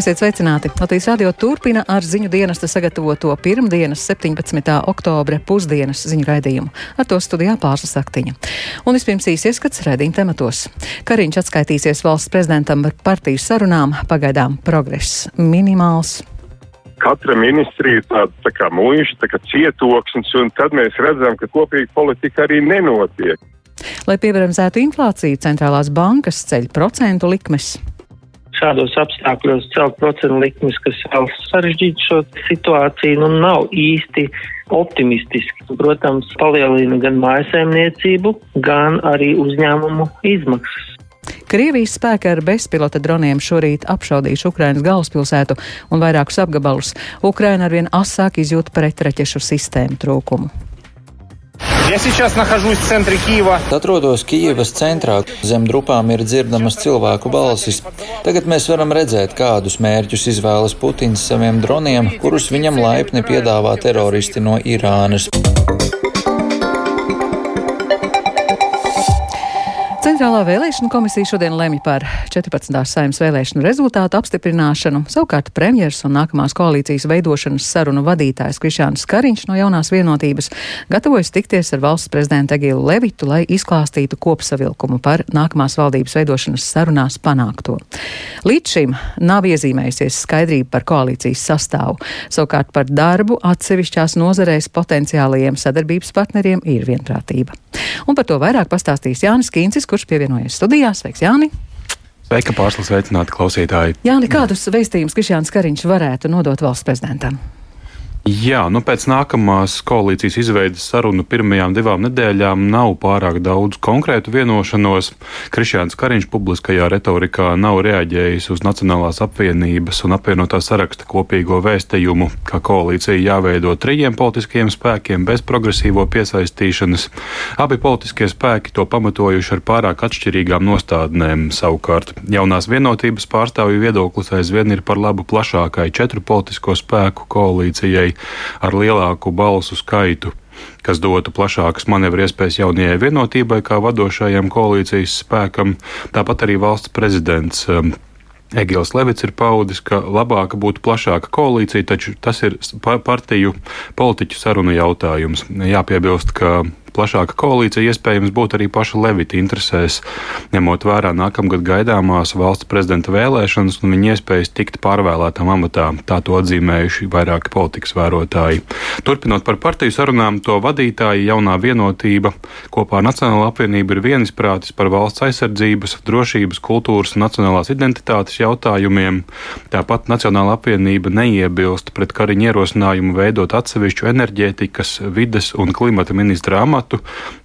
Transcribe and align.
Esiet 0.00 0.16
sveicināti! 0.16 0.70
Latvijas 0.80 1.10
radio 1.10 1.28
turpina 1.36 1.82
ar 1.84 2.00
ziņu 2.00 2.30
dienesta 2.32 2.64
sagatavoto 2.70 3.34
pirmdienas 3.44 4.00
17. 4.08 4.70
oktobra 4.88 5.36
pusdienas 5.44 6.06
ziņu 6.08 6.24
raidījumu. 6.24 6.70
Ar 6.96 7.08
to 7.10 7.18
studijā 7.20 7.58
pārslas 7.60 7.98
aktiņa. 8.00 8.32
Un 8.88 8.96
vispirms 8.96 9.28
īsi 9.28 9.50
ieskats 9.50 9.82
raidījuma 9.84 10.16
tematos. 10.16 10.62
Kariņš 11.04 11.40
atskaitīsies 11.42 12.00
valsts 12.06 12.32
prezidentam 12.32 12.86
par 12.86 12.96
partiju 13.10 13.42
sarunām, 13.44 13.92
pagaidām 14.08 14.56
progress 14.64 15.26
minimāls 15.36 16.22
katra 17.00 17.36
ministrija 17.36 18.00
ir 18.00 18.08
tāda 18.08 18.32
tā 18.44 18.54
kā 18.56 18.72
mūža, 18.72 19.20
tā 19.20 19.28
kā 19.32 19.38
cietoksnis, 19.52 20.32
un 20.40 20.48
tad 20.56 20.76
mēs 20.76 20.96
redzam, 21.00 21.36
ka 21.36 21.48
kopīga 21.52 21.92
politika 21.96 22.44
arī 22.48 22.64
nenotiek. 22.64 23.40
Lai 24.08 24.16
piebremzētu 24.20 24.80
inflāciju, 24.80 25.40
centrālās 25.40 25.92
bankas 25.92 26.44
ceļ 26.48 26.68
procentu 26.76 27.32
likmes 27.32 27.74
šādos 28.58 28.94
apstākļos 29.00 29.68
celt 29.74 29.98
procentu 30.00 30.40
likmes, 30.42 30.78
kas 30.84 31.02
vēl 31.12 31.28
sarežģītu 31.50 32.06
šo 32.08 32.20
situāciju, 32.48 33.20
nu 33.22 33.30
nav 33.42 33.68
īsti 33.72 34.26
optimistiski. 34.74 35.66
Protams, 35.78 36.30
palielina 36.40 37.00
gan 37.02 37.18
mājasēmniecību, 37.22 38.34
gan 38.66 39.00
arī 39.06 39.34
uzņēmumu 39.40 40.08
izmaksas. 40.36 40.96
Krievijas 41.50 41.96
spēki 41.98 42.30
ar 42.30 42.40
bezpilota 42.46 43.00
droniem 43.02 43.40
šorīt 43.42 43.86
apšaudījuši 43.90 44.48
Ukrainas 44.48 44.86
galvaspilsētu 44.86 45.58
un 45.90 46.02
vairākus 46.02 46.38
apgabalus. 46.44 46.94
Ukraina 47.26 47.66
arvien 47.66 47.90
asāk 47.90 48.38
izjūt 48.42 48.70
pretreķešu 48.74 49.42
sistēmu 49.42 49.98
trūkumu. 50.00 50.69
Я 51.89 51.99
сейчас 51.99 52.35
нахожусь 52.35 52.79
в 52.79 52.87
центре 52.87 53.17
Киева. 53.17 53.59
Atrodos 53.69 54.25
Kijivas 54.25 54.73
centrā. 54.73 55.21
Zem 55.45 55.67
drupām 55.69 56.09
ir 56.15 56.23
dzirdamas 56.25 56.79
cilvēku 56.81 57.29
balsis. 57.29 57.83
Tagad 58.25 58.49
mēs 58.49 58.65
varam 58.73 58.89
redzēt, 58.89 59.37
kādus 59.37 59.77
mērķus 59.77 60.25
izvēlas 60.33 60.73
Putins 60.73 61.21
saviem 61.21 61.61
droniem, 61.61 62.09
kurus 62.23 62.49
viņam 62.49 62.81
laipni 62.81 63.21
piedāvā 63.21 63.77
teroristi 63.77 64.41
no 64.41 64.57
Irānas. 64.57 65.29
Centrālā 70.20 70.42
vēlēšana 70.44 70.90
komisija 70.92 71.24
šodien 71.24 71.54
lemj 71.56 71.78
par 71.80 72.04
14. 72.28 72.74
saimnes 72.84 73.16
vēlēšanu 73.22 73.62
rezultātu 73.64 74.18
apstiprināšanu. 74.18 74.98
Savukārt 75.08 75.46
premjers 75.56 76.02
un 76.04 76.12
nākamās 76.12 76.52
koalīcijas 76.58 77.06
veidošanas 77.08 77.64
sarunu 77.64 78.02
vadītājs 78.04 78.58
Krišāns 78.60 79.06
Kariņš 79.08 79.46
no 79.48 79.56
jaunās 79.56 79.88
vienotības 79.88 80.50
gatavojas 80.92 81.32
tikties 81.32 81.72
ar 81.72 81.80
valsts 81.86 82.12
prezidentu 82.12 82.58
Egilu 82.58 82.84
Levitu, 82.84 83.30
lai 83.30 83.46
izklāstītu 83.48 84.18
kopsavilkumu 84.20 84.98
par 85.00 85.24
nākamās 85.32 85.78
valdības 85.80 86.18
veidošanas 86.18 86.68
sarunās 86.68 87.16
panākto. 87.16 87.78
Līdz 88.44 88.76
šim 88.76 88.98
nav 89.24 89.48
iezīmējusies 89.48 90.20
skaidrība 90.26 90.68
par 90.76 90.84
koalīcijas 90.92 91.46
sastāvu. 91.48 91.96
Savukārt 92.28 92.76
par 92.76 92.92
darbu 92.92 93.40
atsevišķās 93.40 94.20
nozarēs 94.20 94.68
potenciālajiem 94.68 95.56
sadarbības 95.56 96.12
partneriem 96.12 96.60
ir 96.68 96.84
vienprātība. 96.92 97.56
Un 98.08 98.16
par 98.18 98.26
to 98.28 98.36
vairāk 98.42 98.68
pastāstīs 98.68 99.24
Jānis 99.24 99.48
Kīncis, 99.54 99.88
kurš 99.88 100.09
pievienojies 100.10 100.58
studijā. 100.60 100.92
Sveiks, 100.96 101.22
Jāni! 101.24 101.50
Sveika, 102.30 102.54
pārslas 102.54 102.90
sveicināti 102.90 103.34
klausītāji! 103.34 103.96
Jāni, 104.06 104.28
kādus 104.30 104.68
vēstījumus 104.70 105.16
Krišjāns 105.16 105.50
Kariņš 105.54 105.88
varētu 105.90 106.30
nodot 106.30 106.62
valsts 106.62 106.86
prezidentam? 106.86 107.40
Jā, 108.28 108.66
nu 108.68 108.82
pēc 108.84 109.06
nākamās 109.08 109.78
koalīcijas 109.88 110.34
izveidas 110.42 110.84
sarunu 110.90 111.24
pirmajām 111.24 111.72
divām 111.72 112.02
nedēļām 112.04 112.66
nav 112.68 112.98
pārāk 113.00 113.38
daudz 113.40 113.78
konkrētu 113.80 114.34
vienošanos. 114.34 115.14
Krišjāns 115.54 115.96
Kariņš 115.96 116.26
publiskajā 116.28 116.90
retorikā 116.92 117.54
nav 117.56 117.80
reaģējis 117.86 118.50
uz 118.52 118.60
Nacionālās 118.60 119.22
apvienības 119.24 120.02
un 120.04 120.16
apvienotā 120.18 120.60
saraksta 120.60 121.08
kopīgo 121.08 121.62
vēstījumu, 121.64 122.28
ka 122.44 122.60
koalīcija 122.60 123.16
jāveido 123.16 123.72
trījiem 123.80 124.18
politiskiem 124.20 124.68
spēkiem 124.68 125.24
bez 125.24 125.40
progresīvo 125.40 126.04
piesaistīšanas. 126.12 127.08
Abi 127.56 127.80
politiskie 127.80 128.28
spēki 128.28 128.76
to 128.76 128.84
pamatojuši 128.84 129.56
ar 129.56 129.64
pārāk 129.64 130.04
atšķirīgām 130.10 130.68
nostādnēm. 130.68 131.48
Savukārt 131.56 132.12
jaunās 132.28 132.68
vienotības 132.68 133.24
pārstāvju 133.32 133.80
viedoklis 133.80 134.30
aizvien 134.36 134.76
ir 134.76 134.84
par 134.84 135.00
labu 135.00 135.24
plašākai 135.24 135.88
četru 135.88 136.20
politisko 136.20 136.76
spēku 136.76 137.24
koalīcijai 137.32 138.09
ar 138.60 138.76
lielāku 138.76 139.32
balsu 139.32 139.78
skaitu 139.78 140.34
kas 140.84 141.00
dotu 141.00 141.32
plašākas 141.32 141.86
manevru 141.88 142.24
iespējas 142.26 142.60
jaunajai 142.60 142.98
vienotībai, 143.00 143.60
kā 143.64 143.80
vadošajam 143.80 144.50
koalīcijas 144.52 145.20
spēkam. 145.22 145.76
Tāpat 146.14 146.46
arī 146.46 146.58
valsts 146.60 146.92
prezidents. 146.92 147.66
Um, 147.70 147.94
Egils 148.50 148.90
Levits 148.98 149.22
ir 149.22 149.30
paudis, 149.38 149.78
ka 149.78 150.00
labāka 150.02 150.58
būtu 150.58 150.82
plašāka 150.82 151.30
koalīcija, 151.30 151.86
taču 151.86 152.16
tas 152.18 152.42
ir 152.42 152.56
partiju 152.82 153.54
politiķu 153.98 154.38
sarunu 154.40 154.74
jautājums. 154.74 155.44
Jāpiebilst, 155.48 156.34
ka 156.34 156.64
plašāka 156.94 157.36
koalīcija 157.38 157.92
iespējams 157.92 158.32
būtu 158.34 158.58
arī 158.58 158.68
paša 158.72 159.00
Levita 159.00 159.38
interesēs, 159.40 160.00
ņemot 160.54 160.84
vērā 160.88 161.12
nākamgad 161.16 161.64
gaidāmās 161.66 162.34
valsts 162.38 162.68
prezidenta 162.70 163.12
vēlēšanas 163.14 163.80
un 163.84 163.94
viņa 163.94 164.14
iespējas 164.14 164.52
tikt 164.56 164.80
pārvēlētam 164.84 165.50
amatā. 165.54 165.90
Tā 166.08 166.20
to 166.24 166.36
atzīmējuši 166.40 167.08
vairāki 167.12 167.52
politikas 167.54 167.94
vērotāji. 167.98 168.64
Turpinot 169.06 169.46
par 169.46 169.60
partiju 169.62 169.94
sarunām, 169.94 170.40
to 170.44 170.58
vadītāji 170.62 171.28
jaunā 171.28 171.56
vienotība 171.62 172.34
kopā 172.74 173.00
ar 173.00 173.06
Nacionālo 173.10 173.46
apvienību 173.48 173.96
ir 173.96 174.02
vienisprātis 174.04 174.74
par 174.76 174.90
valsts 174.92 175.24
aizsardzības, 175.26 175.98
drošības, 176.06 176.60
kultūras 176.64 177.16
un 177.16 177.24
nacionālās 177.26 177.72
identitātes 177.72 178.40
jautājumiem. 178.40 179.22
Tāpat 179.72 180.10
Nacionāla 180.12 180.56
apvienība 180.58 181.12
neiebilst 181.14 181.94
pret 181.96 182.14
Kariņa 182.16 182.50
ierosinājumu 182.50 183.16
veidot 183.16 183.54
atsevišķu 183.56 184.10
enerģētikas, 184.12 184.96
vides 185.14 185.52
un 185.58 185.74
klimata 185.76 186.16
ministra 186.16 186.62
amatu 186.64 186.79
amatu. 186.80 187.00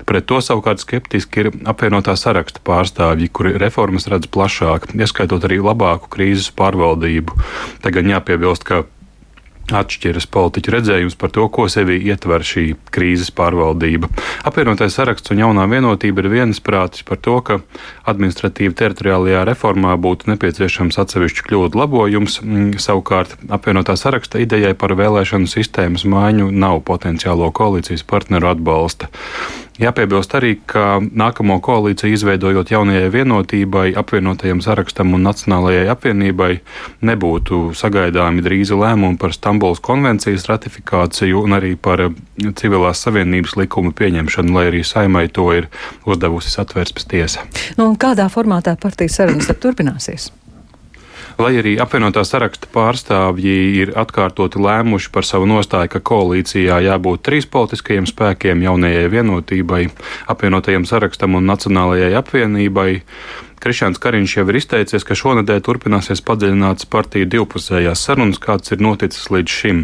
Pret 0.06 0.26
to 0.30 0.40
savukārt 0.42 0.80
skeptiski 0.80 1.46
ir 1.46 1.52
apvienotā 1.66 2.16
saraksta 2.16 2.62
pārstāvji, 2.66 3.30
kuri 3.34 3.56
reformas 3.58 4.08
redz 4.08 4.30
plašāk, 4.30 4.94
ieskaitot 4.96 5.44
arī 5.48 5.60
labāku 5.60 6.10
krīzes 6.10 6.52
pārvaldību. 6.56 7.34
Tagad 7.82 8.06
jāpiebilst, 8.06 8.64
ka 8.64 8.84
atšķiras 9.74 10.28
politiķu 10.30 10.74
redzējums 10.76 11.18
par 11.20 11.32
to, 11.34 11.48
ko 11.50 11.66
sevī 11.72 11.98
ietver 12.12 12.44
šī 12.46 12.66
krīzes 12.94 13.32
pārvaldība. 13.36 14.10
Apvienotais 14.46 14.94
saraksts 14.98 15.34
un 15.34 15.42
jaunā 15.42 15.66
vienotība 15.72 16.24
ir 16.24 16.32
viensprātis 16.34 17.06
par 17.08 17.22
to, 17.26 17.40
ka 17.46 17.60
administratīva 18.06 18.78
teritoriālajā 18.78 19.44
reformā 19.50 19.96
būtu 20.02 20.30
nepieciešams 20.34 21.00
atsevišķu 21.02 21.48
kļūdu 21.50 21.82
labojums. 21.82 22.40
Mm, 22.44 22.78
savukārt 22.82 23.38
apvienotā 23.50 23.98
saraksta 24.00 24.44
idejai 24.44 24.76
par 24.78 24.96
vēlēšanu 25.00 25.50
sistēmas 25.50 26.06
maiņu 26.10 26.52
nav 26.54 26.84
potenciālo 26.86 27.50
koalīcijas 27.56 28.06
partneru 28.06 28.54
atbalsta. 28.54 29.10
Jāpiebilst 29.76 30.32
arī, 30.38 30.54
ka 30.72 31.02
nākamo 31.04 31.58
koalīciju 31.64 32.16
izveidojot 32.16 32.70
jaunajai 32.72 33.10
vienotībai, 33.12 33.90
apvienotajam 34.00 34.62
sarakstam 34.64 35.12
un 35.18 35.26
Nacionālajai 35.28 35.90
apvienībai 35.92 36.52
nebūtu 37.04 37.60
sagaidāmi 37.76 38.46
drīzi 38.46 38.78
lēmumi 38.80 39.20
par 39.20 39.36
Stambulas 39.36 39.84
konvencijas 39.84 40.48
ratifikāciju 40.48 41.44
un 41.44 41.58
arī 41.60 41.74
par 41.76 42.06
civilās 42.56 43.04
savienības 43.04 43.58
likumu 43.60 43.92
pieņemšanu, 44.00 44.56
lai 44.56 44.70
arī 44.72 44.86
saimai 44.88 45.28
to 45.28 45.50
ir 45.58 45.68
uzdevusi 46.08 46.56
satversmes 46.56 47.12
tiesa. 47.12 47.44
Nu, 47.76 47.92
kādā 48.00 48.30
formātā 48.32 48.78
partijas 48.80 49.20
sarunas 49.20 49.52
turpināsies? 49.60 50.32
Lai 51.36 51.52
arī 51.60 51.74
apvienotā 51.84 52.22
saraksta 52.24 52.70
pārstāvji 52.72 53.56
ir 53.82 53.90
atkārtoti 54.00 54.62
lēmuši 54.64 55.10
par 55.12 55.28
savu 55.28 55.50
nostāju, 55.52 55.92
ka 55.92 56.00
koalīcijā 56.00 56.78
jābūt 56.86 57.26
trīs 57.28 57.48
politiskajiem 57.52 58.08
spēkiem, 58.08 58.64
jaunajai 58.64 59.10
vienotībai, 59.12 59.82
apvienotajam 60.32 60.88
sarakstam 60.88 61.36
un 61.36 61.50
nacionālajai 61.52 62.14
apvienībai, 62.22 62.90
Krišāns 63.62 64.00
Kariņš 64.02 64.34
jau 64.38 64.46
ir 64.52 64.58
izteicies, 64.60 65.04
ka 65.08 65.18
šonadēļ 65.18 65.62
turpināsies 65.66 66.22
padziļināts 66.26 66.88
partiju 66.92 67.28
divpusējās 67.34 68.04
sarunas, 68.08 68.40
kāds 68.42 68.74
ir 68.76 68.84
noticis 68.84 69.30
līdz 69.34 69.56
šim. 69.60 69.84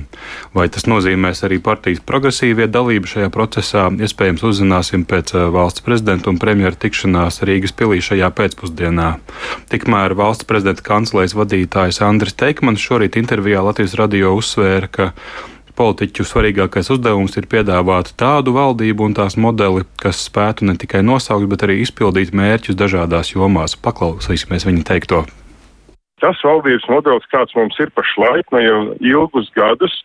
Vai 0.58 0.68
tas 0.74 0.88
nozīmēs 0.90 1.44
arī 1.48 1.62
partijas 1.64 2.04
progresīvie 2.06 2.68
dalību 2.72 3.10
šajā 3.14 3.32
procesā, 3.34 3.88
iespējams 3.92 4.46
uzzināsim 4.48 5.06
pēc 5.10 5.36
eh, 5.36 5.48
valsts 5.56 5.86
prezidenta 5.86 6.30
un 6.34 6.42
premjera 6.42 6.78
tikšanās 6.78 7.42
Rīgas 7.48 7.76
pilī 7.78 8.02
šajā 8.06 8.32
pēcpusdienā. 8.38 9.14
Tikmēr 9.72 10.18
valsts 10.20 10.50
prezidenta 10.50 10.86
kancelejas 10.86 11.38
vadītājs 11.38 12.04
Andris 12.06 12.38
Teikmans 12.38 12.84
šorīt 12.84 13.18
intervijā 13.22 13.64
Latvijas 13.66 13.98
radio 14.00 14.36
uzsvēra, 14.38 14.92
ka 14.92 15.12
Politiķu 15.82 16.22
svarīgākais 16.30 16.92
uzdevums 16.94 17.34
ir 17.40 17.48
piedāvāt 17.50 18.12
tādu 18.14 18.52
valdību 18.54 19.08
un 19.08 19.16
tās 19.18 19.34
modeli, 19.34 19.82
kas 19.98 20.20
spētu 20.28 20.68
ne 20.70 20.76
tikai 20.78 21.00
nosaukt, 21.02 21.48
bet 21.50 21.64
arī 21.66 21.80
izpildīt 21.82 22.36
mērķus 22.38 22.78
dažādās 22.78 23.32
jomās. 23.34 23.74
Paklausīsimies 23.82 24.68
viņa 24.68 24.84
teikto. 24.86 25.24
Tas 26.22 26.38
valdības 26.46 26.84
modelis, 26.86 27.26
kāds 27.34 27.58
mums 27.58 27.80
ir 27.82 27.90
pašlaik, 27.98 28.52
nu 28.54 28.62
jau 28.62 28.76
ilgus 29.02 29.50
gadus, 29.56 29.96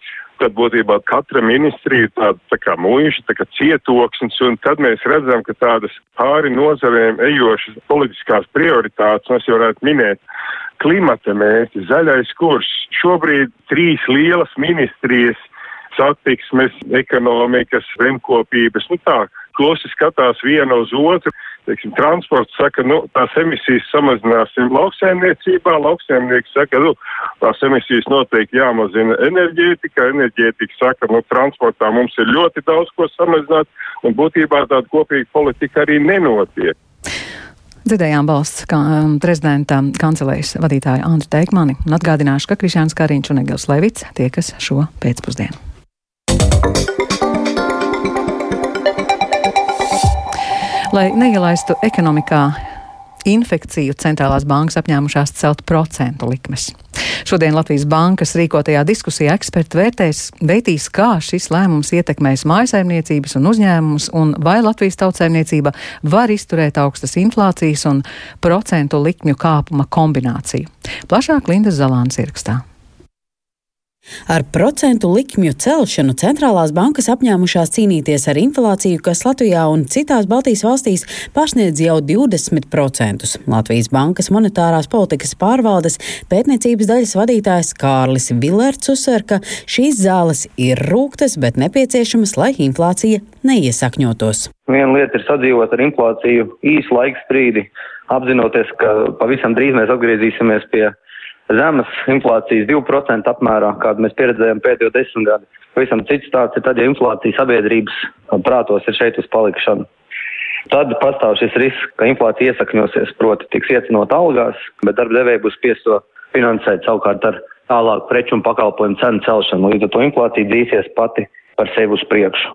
tad 0.40 0.54
būtībā 0.56 0.96
katra 1.10 1.42
ministrija 1.44 2.06
ir 2.06 2.14
tāda 2.16 2.40
tā 2.54 2.56
kā 2.62 2.78
mūža, 2.80 3.26
tā 3.28 3.36
kā 3.36 3.44
cietoksnis, 3.58 4.38
un 4.48 4.56
tad 4.64 4.80
mēs 4.80 5.04
redzam, 5.04 5.42
ka 5.44 5.52
tādas 5.60 5.92
pāri 6.16 6.54
nozarēm 6.54 7.20
ejošas 7.20 7.76
politiskās 7.92 8.48
prioritātes, 8.56 9.28
mēs 9.28 9.44
jau 9.44 9.58
varētu 9.58 9.84
minēt, 9.90 10.24
klimata 10.80 11.36
mērķi, 11.36 11.84
zaļais 11.92 12.32
kurs. 12.40 12.72
Šobrīd 12.96 13.52
trīs 13.68 14.08
lielas 14.08 14.56
ministrijas 14.56 15.36
satiksmes, 15.96 16.74
ekonomikas, 17.00 17.86
zemkopības, 18.00 18.86
nu 18.92 18.98
tā, 19.08 19.18
klusi 19.56 19.90
skatās 19.92 20.42
viena 20.44 20.78
uz 20.84 20.94
otru. 20.96 21.32
Teiksim, 21.66 21.90
transports 21.98 22.54
saka, 22.54 22.84
nu, 22.86 23.00
tās 23.16 23.32
emisijas 23.40 23.88
samazināsim 23.90 24.68
lauksēmniecībā, 24.70 25.72
lauksēmnieki 25.82 26.52
saka, 26.52 26.78
nu, 26.84 26.92
tās 27.42 27.58
emisijas 27.66 28.06
noteikti 28.12 28.60
jāmazina 28.60 29.18
enerģētika, 29.26 30.06
enerģētika 30.14 30.78
saka, 30.78 31.10
nu, 31.10 31.24
transportā 31.32 31.90
mums 31.90 32.14
ir 32.22 32.30
ļoti 32.30 32.62
daudz 32.70 32.94
ko 32.94 33.10
samazināt, 33.16 33.66
un 34.06 34.14
būtībā 34.14 34.62
tāda 34.70 34.86
kopīga 34.94 35.26
politika 35.34 35.82
arī 35.82 35.98
nenotiek. 36.06 36.78
Dzirdējām 37.86 38.26
balsts 38.26 38.64
kā, 38.66 38.78
um, 38.82 39.18
prezidenta 39.22 39.78
kancelējas 39.98 40.56
vadītāja 40.62 41.06
Andra 41.06 41.30
Teikmani 41.36 41.78
un 41.86 41.94
atgādināšu, 41.98 42.50
ka 42.50 42.58
Krišāns 42.62 42.98
Kariņš 42.98 43.30
un 43.34 43.42
Egils 43.44 43.68
Levits 43.70 44.06
tiekas 44.18 44.54
šo 44.62 44.88
pēcpusdienu. 45.02 45.65
Lai 50.96 51.10
neielaistu 51.12 51.74
ekonomikā 51.84 52.38
infekciju, 53.28 53.92
centrālās 54.00 54.46
bankas 54.48 54.78
apņēmušās 54.80 55.34
celt 55.36 55.58
procentu 55.68 56.24
likmes. 56.30 56.70
Šodien 57.28 57.52
Latvijas 57.52 57.84
bankas 57.90 58.32
rīkotajā 58.38 58.80
diskusijā 58.88 59.34
eksperti 59.36 59.76
vērtēs, 59.76 60.22
veitīs, 60.40 60.86
kā 60.88 61.18
šis 61.20 61.50
lēmums 61.52 61.92
ietekmēs 61.98 62.46
mājasaimniecības 62.48 63.36
un 63.36 63.50
uzņēmumus, 63.50 64.06
un 64.16 64.32
vai 64.40 64.62
Latvijas 64.64 64.96
tautsēmniecība 65.02 65.74
var 66.14 66.32
izturēt 66.32 66.80
augstas 66.80 67.18
inflācijas 67.20 67.84
un 67.90 68.00
procentu 68.40 69.02
likmju 69.04 69.36
kāpuma 69.36 69.84
kombināciju. 69.84 70.72
Plašāk 71.12 71.52
Linda 71.52 71.76
Zalāns 71.76 72.16
ierakstā. 72.22 72.62
Ar 74.30 74.44
procentu 74.52 75.10
likmju 75.14 75.54
celšanu 75.62 76.14
centrālās 76.18 76.72
bankas 76.74 77.08
apņēmušās 77.12 77.72
cīnīties 77.76 78.26
ar 78.30 78.38
inflāciju, 78.40 79.00
kas 79.02 79.24
Latvijā 79.26 79.66
un 79.72 79.84
citās 79.90 80.28
Baltijas 80.30 80.62
valstīs 80.66 81.06
pārsniedz 81.36 81.82
jau 81.82 81.98
20%. 82.10 83.26
Latvijas 83.50 83.90
bankas 83.94 84.30
monetārās 84.34 84.90
politikas 84.92 85.34
pārvaldes 85.38 85.98
pētniecības 86.30 86.90
daļas 86.90 87.16
vadītājs 87.18 87.72
Kārlis 87.80 88.30
Villerts 88.42 88.92
uzsver, 88.94 89.26
ka 89.26 89.40
šīs 89.66 89.98
zāles 90.04 90.46
ir 90.60 90.80
rūktas, 90.90 91.38
bet 91.42 91.58
nepieciešamas, 91.60 92.36
lai 92.38 92.52
inflācija 92.68 93.22
neiesakņotos. 93.46 94.48
Viena 94.70 94.92
lieta 94.94 95.18
ir 95.18 95.26
sadzīvot 95.26 95.74
ar 95.74 95.82
inflāciju 95.82 96.48
īsu 96.66 96.94
laiku 96.94 97.20
sprīdi, 97.24 97.66
apzinoties, 98.14 98.70
ka 98.80 98.94
pavisam 99.20 99.54
drīz 99.58 99.74
mēs 99.78 99.90
atgriezīsimies 99.94 100.66
pie 100.72 100.88
zemes 101.52 101.90
inflācijas 102.10 102.66
2% 102.70 103.30
apmērā, 103.30 103.74
kādu 103.82 104.04
mēs 104.04 104.16
pieredzējām 104.18 104.62
pēdējo 104.64 104.92
desmit 104.94 105.28
gadu. 105.28 105.46
Pavisam 105.76 106.02
cits 106.08 106.30
tāds 106.32 106.56
ir 106.56 106.64
tad, 106.64 106.78
ja 106.80 106.88
inflācija 106.88 107.36
sabiedrības 107.36 107.96
prātos 108.46 108.86
ir 108.88 108.96
šeit 108.96 109.18
uz 109.20 109.28
palikšanu. 109.32 109.86
Tad 110.72 110.90
pastāv 110.98 111.36
šis 111.38 111.54
risks, 111.62 111.90
ka 112.00 112.08
inflācija 112.10 112.54
iesakņosies, 112.54 113.14
proti 113.20 113.46
tiks 113.54 113.70
iecinot 113.70 114.14
algās, 114.14 114.58
bet 114.82 114.98
darba 114.98 115.20
devēja 115.20 115.44
būs 115.44 115.54
spiests 115.60 115.86
to 115.86 116.00
finansēt 116.34 116.88
savukārt 116.88 117.22
ar 117.28 117.38
tālāku 117.70 118.10
preču 118.10 118.34
un 118.38 118.42
pakalpojumu 118.46 118.98
cenu 119.02 119.22
celšanu. 119.26 119.70
Līdz 119.74 119.86
ar 119.86 119.92
to 119.94 120.06
inflācija 120.08 120.50
dzīsies 120.50 120.90
pati 120.98 121.28
par 121.60 121.70
sevi 121.76 121.94
uz 121.94 122.02
priekšu. 122.10 122.54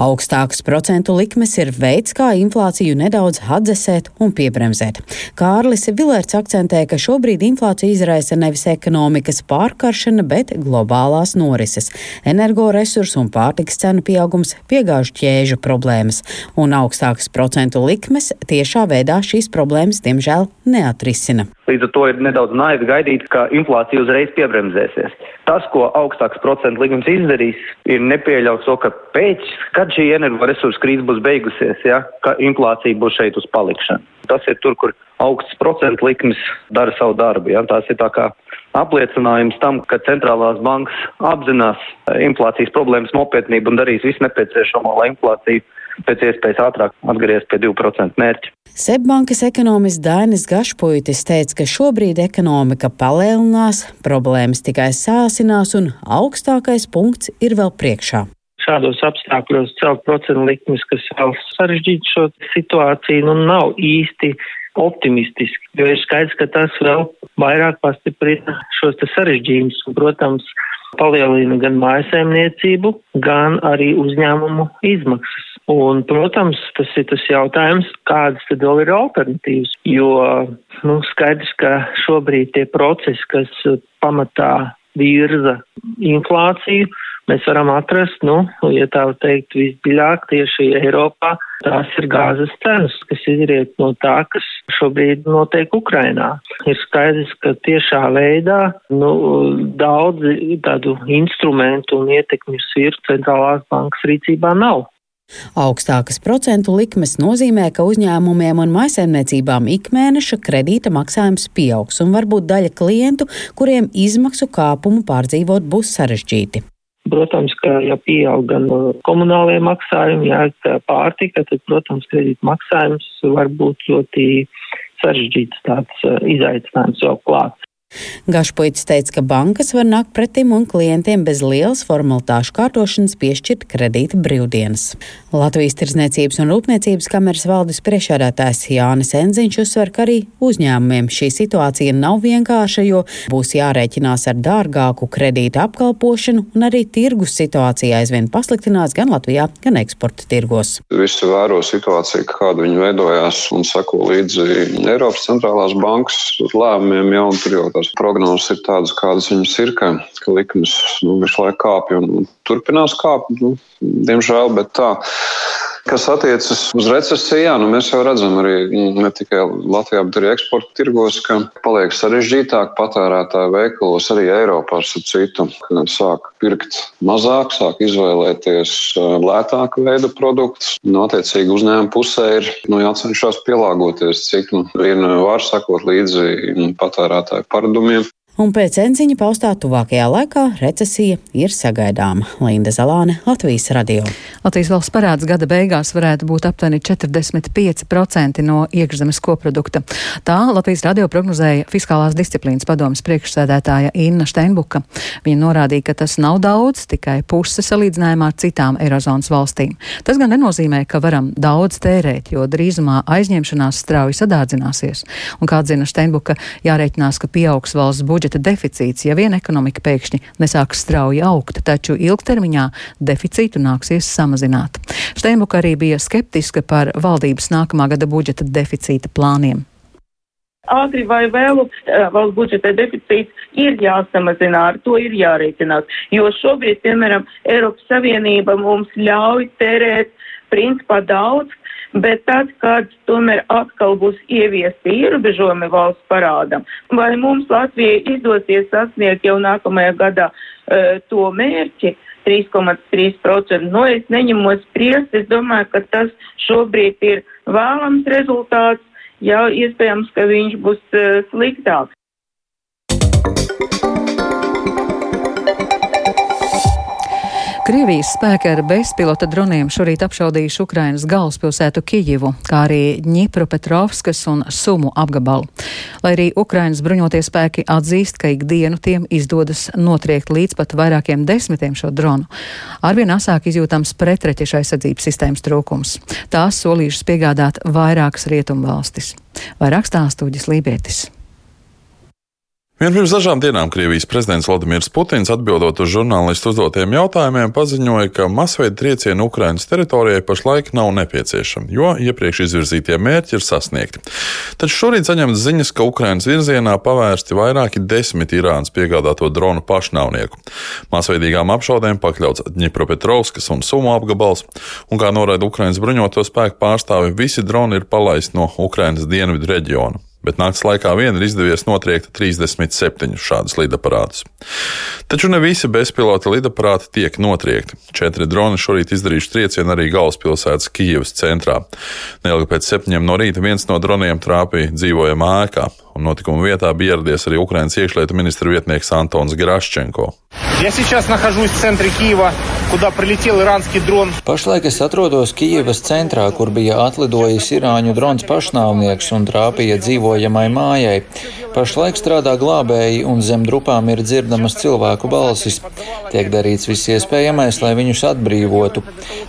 Augstākas 0.00 0.62
procentu 0.64 1.14
likmes 1.16 1.52
ir 1.60 1.70
veids, 1.76 2.14
kā 2.16 2.30
inflāciju 2.40 2.96
nedaudz 2.96 3.42
atdzesēt 3.44 4.08
un 4.22 4.32
piebremzēt. 4.36 5.02
Kārlis 5.38 5.88
Vilērts 5.92 6.36
akcentē, 6.38 6.84
ka 6.88 6.98
šobrīd 7.00 7.44
inflāciju 7.44 7.92
izraisa 7.92 8.38
nevis 8.40 8.64
ekonomikas 8.72 9.42
pārkaršana, 9.48 10.24
bet 10.28 10.54
globālās 10.56 11.34
norises, 11.36 11.90
energoresursu 12.24 13.20
un 13.20 13.30
pārtiks 13.32 13.80
cenu 13.82 14.04
pieaugums, 14.06 14.56
piegāžu 14.72 15.16
ķēžu 15.20 15.60
problēmas, 15.62 16.22
un 16.56 16.72
augstākas 16.78 17.28
procentu 17.32 17.84
likmes 17.84 18.32
tiešā 18.48 18.86
veidā 18.90 19.20
šīs 19.24 19.52
problēmas, 19.52 20.00
diemžēl, 20.04 20.48
neatrisina. 20.64 21.50
Līdz 21.68 21.86
ar 21.86 21.92
to 21.94 22.08
ir 22.10 22.18
nedaudz 22.24 22.56
naivi 22.58 22.88
gaidīt, 22.88 23.28
ka 23.32 23.46
inflācija 23.54 24.02
uzreiz 24.02 24.32
piebremzēsies. 24.36 25.14
Tas, 25.46 25.64
ko 25.74 25.88
augstāks 25.98 26.40
procentu 26.42 26.82
likums 26.82 27.06
izdarīs, 27.10 27.58
ir 27.90 28.02
nepieļaut 28.02 28.64
to, 28.66 28.76
ka 28.82 28.90
pēc, 29.14 29.42
kad 29.76 29.92
šī 29.94 30.10
energoresursu 30.16 30.80
krīze 30.82 31.04
būs 31.08 31.22
beigusies, 31.24 31.80
ja, 31.88 32.02
ka 32.26 32.36
inflācija 32.42 32.98
būs 32.98 33.18
šeit 33.18 33.38
uz 33.40 33.46
palikšanu. 33.54 34.04
Tas 34.30 34.44
ir 34.48 34.58
tur, 34.62 34.76
kur 34.78 34.94
augsts 35.22 35.58
procentu 35.60 36.06
likmes 36.06 36.38
dara 36.74 36.94
savu 36.98 37.14
darbu. 37.18 37.52
Ja. 37.54 37.62
Tas 37.68 37.88
ir 37.90 37.98
tā 38.00 38.08
kā 38.14 38.30
apliecinājums 38.78 39.58
tam, 39.62 39.82
ka 39.90 40.00
centrālās 40.06 40.60
bankas 40.64 41.04
apzinās 41.32 41.82
inflācijas 42.16 42.72
problēmas 42.74 43.14
nopietnību 43.16 43.72
un 43.72 43.80
darīs 43.80 44.04
visu 44.06 44.24
nepieciešamo, 44.24 44.96
lai 44.98 45.12
inflācija 45.12 45.62
pēc 46.08 46.24
iespējas 46.30 46.60
ātrāk 46.64 46.94
atgriezties 47.12 47.50
pie 47.52 47.60
2% 47.66 48.20
mērķa. 48.20 48.52
Sebbankas 48.72 49.42
ekonomists 49.44 50.00
Dainis 50.00 50.46
Gašpuitis 50.48 51.20
teica, 51.28 51.58
ka 51.58 51.66
šobrīd 51.68 52.22
ekonomika 52.24 52.88
palielinās, 52.88 53.84
problēmas 54.04 54.64
tikai 54.64 54.88
sāsinās 54.96 55.76
un 55.76 55.92
augstākais 56.08 56.88
punkts 56.88 57.34
ir 57.44 57.58
vēl 57.58 57.74
priekšā. 57.76 58.24
Šādos 58.62 59.00
apstākļos 59.06 59.76
celt 59.80 60.04
procentu 60.06 60.46
likmes, 60.48 60.84
kas 60.90 61.06
vēl 61.18 61.34
sarežģītu 61.56 62.12
šo 62.14 62.26
situāciju, 62.54 63.26
nu 63.28 63.36
nav 63.46 63.78
īsti 63.78 64.34
optimistiski, 64.80 65.68
jo 65.76 65.88
ir 65.92 65.98
skaidrs, 66.00 66.36
ka 66.38 66.46
tas 66.52 66.76
vēl 66.80 67.04
vairāk 67.40 67.80
pastiprina 67.84 68.56
šos 68.78 69.00
sarežģījumus 69.14 69.82
un, 69.88 69.96
protams, 69.98 70.46
palielina 71.00 71.56
gan 71.60 71.78
mājasēmniecību, 71.80 72.92
gan 73.24 73.58
arī 73.68 73.92
uzņēmumu 74.00 74.68
izmaksas. 74.88 75.48
Un, 75.72 76.02
protams, 76.08 76.58
tas 76.76 76.90
ir 76.98 77.06
tas 77.08 77.22
jautājums, 77.30 77.88
kādas 78.10 78.42
tad 78.48 78.64
vēl 78.66 78.82
ir 78.82 78.92
alternatīvas, 78.96 79.72
jo, 79.88 80.10
nu, 80.82 80.98
skaidrs, 81.12 81.52
ka 81.62 81.74
šobrīd 82.02 82.52
tie 82.56 82.66
procesi, 82.72 83.22
kas 83.32 83.52
pamatā 84.02 84.72
virza 84.98 85.60
inflāciju, 86.02 86.90
mēs 87.30 87.46
varam 87.48 87.70
atrast, 87.74 88.22
nu, 88.26 88.42
ja 88.74 88.88
tā 88.92 89.04
teikt, 89.22 89.56
visdziļāk 89.58 90.26
tieši 90.30 90.68
Eiropā, 90.80 91.34
tās 91.66 91.90
ir 92.00 92.08
gāzes 92.12 92.52
cenas, 92.64 92.94
kas 93.10 93.26
izriet 93.30 93.74
no 93.82 93.92
tā, 94.02 94.22
kas 94.32 94.46
šobrīd 94.78 95.28
notiek 95.28 95.74
Ukrainā. 95.76 96.34
Ir 96.66 96.78
skaidrs, 96.86 97.34
ka 97.44 97.54
tiešā 97.66 98.02
veidā, 98.16 98.60
nu, 98.94 99.12
daudzi 99.80 100.58
tādu 100.64 100.96
instrumentu 101.20 102.02
un 102.02 102.10
ietekmju 102.18 102.64
sirds 102.72 103.06
centrālās 103.08 103.62
bankas 103.70 104.10
rīcībā 104.10 104.56
nav. 104.58 104.88
Augstākas 105.56 106.18
procentu 106.20 106.74
likmes 106.76 107.14
nozīmē, 107.22 107.70
ka 107.72 107.86
uzņēmumiem 107.88 108.58
un 108.64 108.74
maisaimniecībām 108.74 109.70
ikmēneša 109.78 110.38
kredīta 110.44 110.92
maksājums 110.92 111.48
pieaugs, 111.56 112.02
un 112.04 112.12
varbūt 112.16 112.50
daļa 112.50 112.74
klientu, 112.76 113.28
kuriem 113.56 113.88
izmaksu 113.94 114.50
kāpumu 114.52 115.06
pārdzīvot 115.08 115.64
būs 115.72 115.94
sarežģīti. 115.96 116.66
Protams, 117.10 117.54
ka 117.58 117.80
ja 117.82 117.96
pieaug 117.98 118.46
gan 118.46 118.68
komunālajie 119.06 119.62
maksājumi, 119.66 120.28
jā, 120.30 120.44
pārtika, 120.86 121.42
tad, 121.48 121.58
protams, 121.66 122.06
kredīta 122.12 122.46
maksājums 122.46 123.08
var 123.34 123.50
būt 123.50 123.82
ļoti 123.90 124.26
sarežģīts 125.02 125.64
tāds 125.66 126.06
eh, 126.06 126.18
izaicinājums 126.36 127.02
vēl 127.02 127.18
klāts. 127.26 127.68
Gašpoits 128.30 128.86
teica, 128.88 129.16
ka 129.18 129.22
bankas 129.26 129.72
var 129.76 129.86
nākt 129.88 130.12
pretim 130.16 130.52
un 130.56 130.64
klientiem 130.68 131.24
bez 131.26 131.42
lielas 131.44 131.82
formalitāšu 131.88 132.54
kārtošanas 132.56 133.16
piešķirt 133.20 133.66
kredīta 133.70 134.20
brīvdienas. 134.22 134.92
Latvijas 135.32 135.76
Tirzniecības 135.80 136.40
un 136.42 136.52
Rūpniecības 136.52 137.08
kameras 137.12 137.44
valdes 137.48 137.80
priekšādātājs 137.84 138.66
Jānis 138.72 139.12
Enziņš 139.16 139.58
uzsver, 139.64 139.92
ka 139.94 140.04
arī 140.06 140.18
uzņēmumiem 140.44 141.10
šī 141.12 141.30
situācija 141.32 141.94
nav 141.96 142.20
vienkārša, 142.24 142.84
jo 142.86 143.02
būs 143.32 143.54
jārēķinās 143.56 144.28
ar 144.30 144.40
dārgāku 144.44 145.08
kredīta 145.12 145.66
apkalpošanu 145.66 146.46
un 146.54 146.68
arī 146.68 146.84
tirgus 146.84 147.36
situācija 147.40 148.02
aizvien 148.02 148.28
pasliktinās 148.32 148.96
gan 148.96 149.12
Latvijā, 149.12 149.48
gan 149.64 149.80
eksporta 149.80 150.28
tirgos. 150.28 150.78
Visi 150.92 151.28
vēro 151.28 151.62
situāciju, 151.64 152.28
kāda 152.28 152.64
viņi 152.64 152.80
veidojās 152.82 153.44
un 153.56 153.66
sako 153.66 154.04
līdzi 154.10 154.48
Eiropas 154.84 155.26
centrālās 155.28 155.76
bankas 155.80 156.20
lēmumiem 156.52 157.12
jau 157.16 157.28
un 157.32 157.40
tur 157.42 157.58
jau 157.58 157.68
tās 157.82 157.96
prognozes 157.98 158.50
ir 158.54 158.62
tādas, 158.66 158.92
kādas 158.94 159.30
viņas 159.32 159.54
ir, 159.62 159.72
ka, 159.78 159.92
ka 160.22 160.34
likmes 160.34 160.74
nu, 161.02 161.18
visu 161.22 161.42
laiku 161.42 161.58
kāpj 161.64 161.98
un 161.98 162.28
turpinās 162.48 162.96
kāpt, 163.00 163.34
nu, 163.42 163.56
diemžēl, 163.80 164.54
bet 164.58 164.72
tā. 164.78 164.96
Kas 165.82 166.04
attiecas 166.06 166.68
uz 166.78 166.86
recesiju, 166.86 167.56
nu 167.58 167.66
mēs 167.72 167.88
jau 167.90 168.04
redzam 168.06 168.36
arī 168.38 168.68
ne 168.94 169.08
tikai 169.10 169.40
Latvijā, 169.42 170.04
bet 170.06 170.18
arī 170.20 170.28
eksporta 170.30 170.70
tirgos, 170.78 171.18
ka 171.26 171.40
paliek 171.64 171.90
sarežģītāk 171.96 172.76
patērētāju 172.78 173.50
veikalos 173.50 174.06
arī 174.14 174.28
Eiropā 174.30 174.78
ar 174.78 174.86
citu. 174.86 175.48
Sāk 175.90 176.30
pirkt 176.42 176.78
mazāk, 177.02 177.50
sāk 177.56 177.82
izvēlēties 177.82 178.76
lētāku 179.26 179.82
veidu 179.88 180.12
produktus. 180.14 180.76
Nu, 180.86 181.02
attiecīgi 181.08 181.50
uzņēmuma 181.50 181.90
pusē 181.90 182.28
ir 182.38 182.54
nu, 182.70 182.78
jācenšas 182.84 183.42
pielāgoties, 183.48 184.22
cik 184.30 184.54
nu, 184.54 184.68
vien 184.78 185.02
var 185.26 185.42
sakot 185.42 185.82
līdzi 185.88 186.76
patērētāju 186.78 187.50
paradumiem 187.50 188.06
un 188.40 188.52
pēc 188.54 188.78
enziņa 188.80 189.16
paustā 189.20 189.50
tuvākajā 189.60 190.06
laikā 190.08 190.42
recesija 190.58 191.18
ir 191.36 191.52
sagaidāma. 191.52 192.24
Linda 192.40 192.72
Zalāne, 192.74 193.18
Latvijas 193.26 193.68
radio. 193.76 194.02
Latvijas 194.42 194.70
valsts 194.72 194.92
parāds 194.94 195.26
gada 195.28 195.46
beigās 195.48 195.92
varētu 195.94 196.26
būt 196.26 196.48
aptuveni 196.48 196.80
45% 196.80 198.42
no 198.46 198.64
iekšzemes 198.72 199.20
koprodukta. 199.22 199.82
Tā 200.26 200.38
Latvijas 200.48 200.84
radio 200.86 201.08
prognozēja 201.12 201.68
Fiskālās 201.70 202.16
disciplīnas 202.18 202.66
padomas 202.68 203.04
priekšsēdētāja 203.06 203.92
Inna 204.00 204.26
Steinbuka. 204.26 204.82
Viņa 205.26 205.42
norādīja, 205.42 205.90
ka 205.90 205.96
tas 206.02 206.16
nav 206.22 206.40
daudz, 206.42 206.86
tikai 206.90 207.20
puse 207.28 207.62
salīdzinājumā 207.62 208.32
ar 208.32 208.38
citām 208.40 208.80
Eirozonas 208.82 209.30
valstīm. 209.32 209.76
Tas 210.08 210.18
gan 210.18 210.32
nenozīmē, 210.34 210.82
ka 210.88 211.02
varam 211.04 211.30
daudz 211.36 211.78
tērēt, 211.84 212.32
jo 212.34 212.48
drīzumā 212.50 213.04
aizņemšanās 213.06 213.84
strauji 213.84 214.18
sadārdzināsies. 214.18 215.06
Un 215.38 215.52
kā 215.52 215.62
atzina 215.62 215.86
Steinbuka, 215.86 216.38
jārēķinās, 216.66 217.20
ka 217.22 217.30
pieaugs 217.30 217.76
valsts 217.78 218.08
budžets 218.08 218.31
budžeta 218.32 218.50
deficīts, 218.50 219.04
ja 219.04 219.14
vien 219.14 219.34
ekonomika 219.34 219.82
pēkšņi 219.82 220.20
nesāks 220.40 220.80
strauji 220.82 221.22
augt, 221.22 221.62
taču 221.64 221.96
ilgtermiņā 221.96 222.70
deficītu 223.00 223.60
nāksies 223.60 224.06
samazināt. 224.06 224.78
Steinbuka 225.16 225.60
arī 225.60 225.76
bija 225.76 225.98
skeptiska 225.98 226.62
par 226.62 226.92
valdības 226.94 227.50
nākamā 227.50 227.88
gada 227.92 228.06
budžeta 228.06 228.44
deficīta 228.44 229.08
plāniem 229.12 229.64
ātri 230.72 231.02
vai 231.04 231.26
vēlu 231.26 231.66
eh, 231.66 232.08
valsts 232.14 232.36
budžeta 232.36 232.70
deficīts 232.72 233.32
ir 233.58 233.74
jāsamazina, 233.82 234.70
ar 234.70 234.78
to 234.86 234.96
ir 234.96 235.12
jārēķinās. 235.12 235.84
Jo 236.14 236.30
šobrīd, 236.38 236.78
piemēram, 236.86 237.26
Eiropas 237.50 237.82
Savienība 237.90 238.54
mums 238.56 238.88
ļauj 238.96 239.50
tērēt 239.58 240.14
principā 240.54 241.02
daudz, 241.02 241.50
bet 241.94 242.24
tad, 242.28 242.52
kad 242.62 242.88
tomēr 243.10 243.42
atkal 243.52 243.96
būs 244.00 244.16
ieviesti 244.32 244.94
ierobežojumi 245.04 245.68
valsts 245.72 246.02
parādam, 246.12 246.64
vai 246.96 247.14
mums 247.16 247.50
Latvijai 247.52 248.02
izdosies 248.14 248.70
sasniegt 248.72 249.26
jau 249.26 249.38
nākamajā 249.42 249.96
gadā 250.00 250.30
uh, 250.32 250.98
to 251.12 251.28
mērķi, 251.36 251.96
3,3%. 252.26 253.72
Nu, 253.72 253.82
es 253.90 254.06
neņemos 254.12 254.62
spriest, 254.68 255.14
es 255.16 255.26
domāju, 255.30 255.68
ka 255.72 255.82
tas 255.90 256.12
šobrīd 256.46 257.02
ir 257.02 257.24
vēlams 257.50 258.06
rezultāts, 258.14 258.84
jau 259.22 259.48
iespējams, 259.50 260.12
ka 260.14 260.28
viņš 260.30 260.60
būs 260.62 260.80
uh, 260.94 261.20
sliktāks. 261.32 261.96
Krievijas 267.62 268.08
spēki 268.16 268.48
ar 268.50 268.60
bezpilota 268.66 269.28
droniem 269.30 269.68
šorīt 269.70 270.00
apšaudījuši 270.02 270.62
Ukrainas 270.64 271.04
galvaspilsētu 271.06 271.84
Kijivu, 271.86 272.32
kā 272.48 272.64
arī 272.66 272.98
Ņipropetrovskas 273.06 274.24
un 274.32 274.42
Sumu 274.50 274.90
apgabalu. 274.98 275.46
Lai 276.02 276.12
arī 276.16 276.26
Ukrainas 276.34 276.82
bruņotie 276.82 277.20
spēki 277.22 277.62
atzīst, 277.70 278.18
ka 278.18 278.32
ikdienu 278.34 278.82
tiem 278.82 279.06
izdodas 279.14 279.68
notriekt 279.78 280.34
līdz 280.34 280.58
pat 280.58 280.74
vairākiem 280.74 281.22
desmitiem 281.28 281.78
šo 281.78 281.94
dronu, 281.94 282.26
arvien 282.82 283.14
asāk 283.14 283.46
izjūtams 283.52 283.94
pretreķeša 283.94 284.64
aizsardzības 284.64 285.10
sistēmas 285.12 285.46
trūkums. 285.46 285.96
Tās 286.34 286.58
solījušas 286.66 287.06
piegādāt 287.06 287.62
vairākas 287.62 288.26
rietumvalstis. 288.26 289.14
Vairāk 289.62 289.86
stāstūģis 289.86 290.50
Lībietis. 290.50 291.04
Vien 292.82 292.90
pirms 292.90 293.12
dažām 293.14 293.38
dienām 293.38 293.68
Krievijas 293.70 294.08
prezidents 294.10 294.48
Vladimirs 294.50 294.88
Putins 294.90 295.30
atbildot 295.30 295.78
uz 295.84 295.90
žurnālistu 295.92 296.50
uzdotiem 296.50 296.96
jautājumiem 296.96 297.52
paziņoja, 297.54 298.10
ka 298.10 298.26
masveida 298.26 298.74
triecieni 298.80 299.22
Ukrainas 299.22 299.68
teritorijai 299.70 300.24
pašlaik 300.26 300.72
nav 300.74 300.90
nepieciešami, 300.96 301.70
jo 301.70 301.92
iepriekš 302.02 302.42
izvirzītie 302.48 302.98
mērķi 302.98 303.38
ir 303.38 303.46
sasniegti. 303.46 304.02
Taču 304.58 304.80
šorīt 304.80 305.06
saņemts 305.06 305.46
ziņas, 305.46 305.70
ka 305.78 305.86
Ukrainas 305.86 306.26
virzienā 306.26 306.74
pavērsti 306.82 307.38
vairāki 307.38 307.86
desmit 307.86 308.34
Irānas 308.34 308.74
piegādāto 308.74 309.30
dronu 309.30 309.62
pašnāvnieku. 309.62 310.42
Masveidīgām 310.90 311.54
apšaudēm 311.54 312.02
pakļauts 312.02 312.50
Dņipropetrovskas 312.50 313.46
un 313.54 313.62
Sumu 313.62 313.94
apgabals, 313.94 314.42
un 314.90 314.98
kā 314.98 315.14
norāda 315.14 315.46
Ukrainas 315.46 315.78
bruņoto 315.78 316.26
spēku 316.26 316.58
pārstāvi, 316.58 317.14
visi 317.14 317.46
droni 317.46 317.78
ir 317.78 317.86
palaisti 317.86 318.42
no 318.42 318.50
Ukrainas 318.58 319.06
dienvidu 319.06 319.54
reģiona 319.54 320.08
bet 320.26 320.38
naktas 320.40 320.64
laikā 320.66 320.94
vien 320.98 321.18
ir 321.18 321.26
izdevies 321.26 321.66
notriekt 321.68 322.10
37 322.16 323.18
šādus 323.20 323.58
lidaparātus. 323.58 324.24
Taču 325.10 325.30
ne 325.32 325.40
visi 325.42 325.70
bezpilota 325.72 326.30
lidaparāti 326.32 326.90
tiek 326.98 327.18
notriekti. 327.22 327.78
Četri 327.96 328.26
droni 328.30 328.60
šorīt 328.60 328.94
izdarījuši 328.94 329.32
triecienu 329.34 329.74
arī 329.74 329.90
galvaspilsētas 329.92 330.70
Kijivas 330.72 331.14
centrā. 331.18 331.60
Neilgi 332.26 332.50
pēc 332.50 332.68
septiņiem 332.68 333.06
no 333.06 333.18
rīta 333.20 333.44
viens 333.44 333.66
no 333.70 333.78
droniem 333.82 334.22
trāpīja 334.22 334.72
dzīvojamā 334.76 335.32
ēkā, 335.46 335.68
un 335.96 336.06
notikuma 336.08 336.42
vietā 336.44 336.72
bija 336.76 336.96
ieradies 336.96 337.28
arī 337.28 337.40
Ukraiņas 337.42 337.78
iekšlietu 337.82 338.16
ministra 338.18 338.52
vietnieks 338.52 338.92
Antons 338.96 339.36
Graščenko. 339.38 340.12
Pašlaik 344.24 344.64
es 344.70 344.78
atrodos 344.84 345.34
Kijivas 345.36 345.82
centrā, 345.84 346.24
kur 346.32 346.52
bija 346.54 346.78
atlidojis 346.86 347.50
Irāņu 347.58 347.92
drons 347.98 348.24
pašnāvnieks 348.28 349.10
un 349.16 349.26
trāpīja 349.28 349.76
dzīvojamai 349.82 350.46
mājai. 350.54 351.00
Pašlaik 351.52 351.98
strādā 352.00 352.32
glābēji 352.40 353.02
un 353.04 353.20
zem 353.20 353.42
drupām 353.44 353.90
ir 353.92 354.00
dzirdamas 354.06 354.56
cilvēku 354.62 355.10
balsis. 355.12 355.58
Tiek 356.14 356.30
darīts 356.32 356.70
viss 356.70 356.88
iespējamais, 356.94 357.58
lai 357.60 357.74
viņus 357.76 358.04
atbrīvotu. 358.14 358.84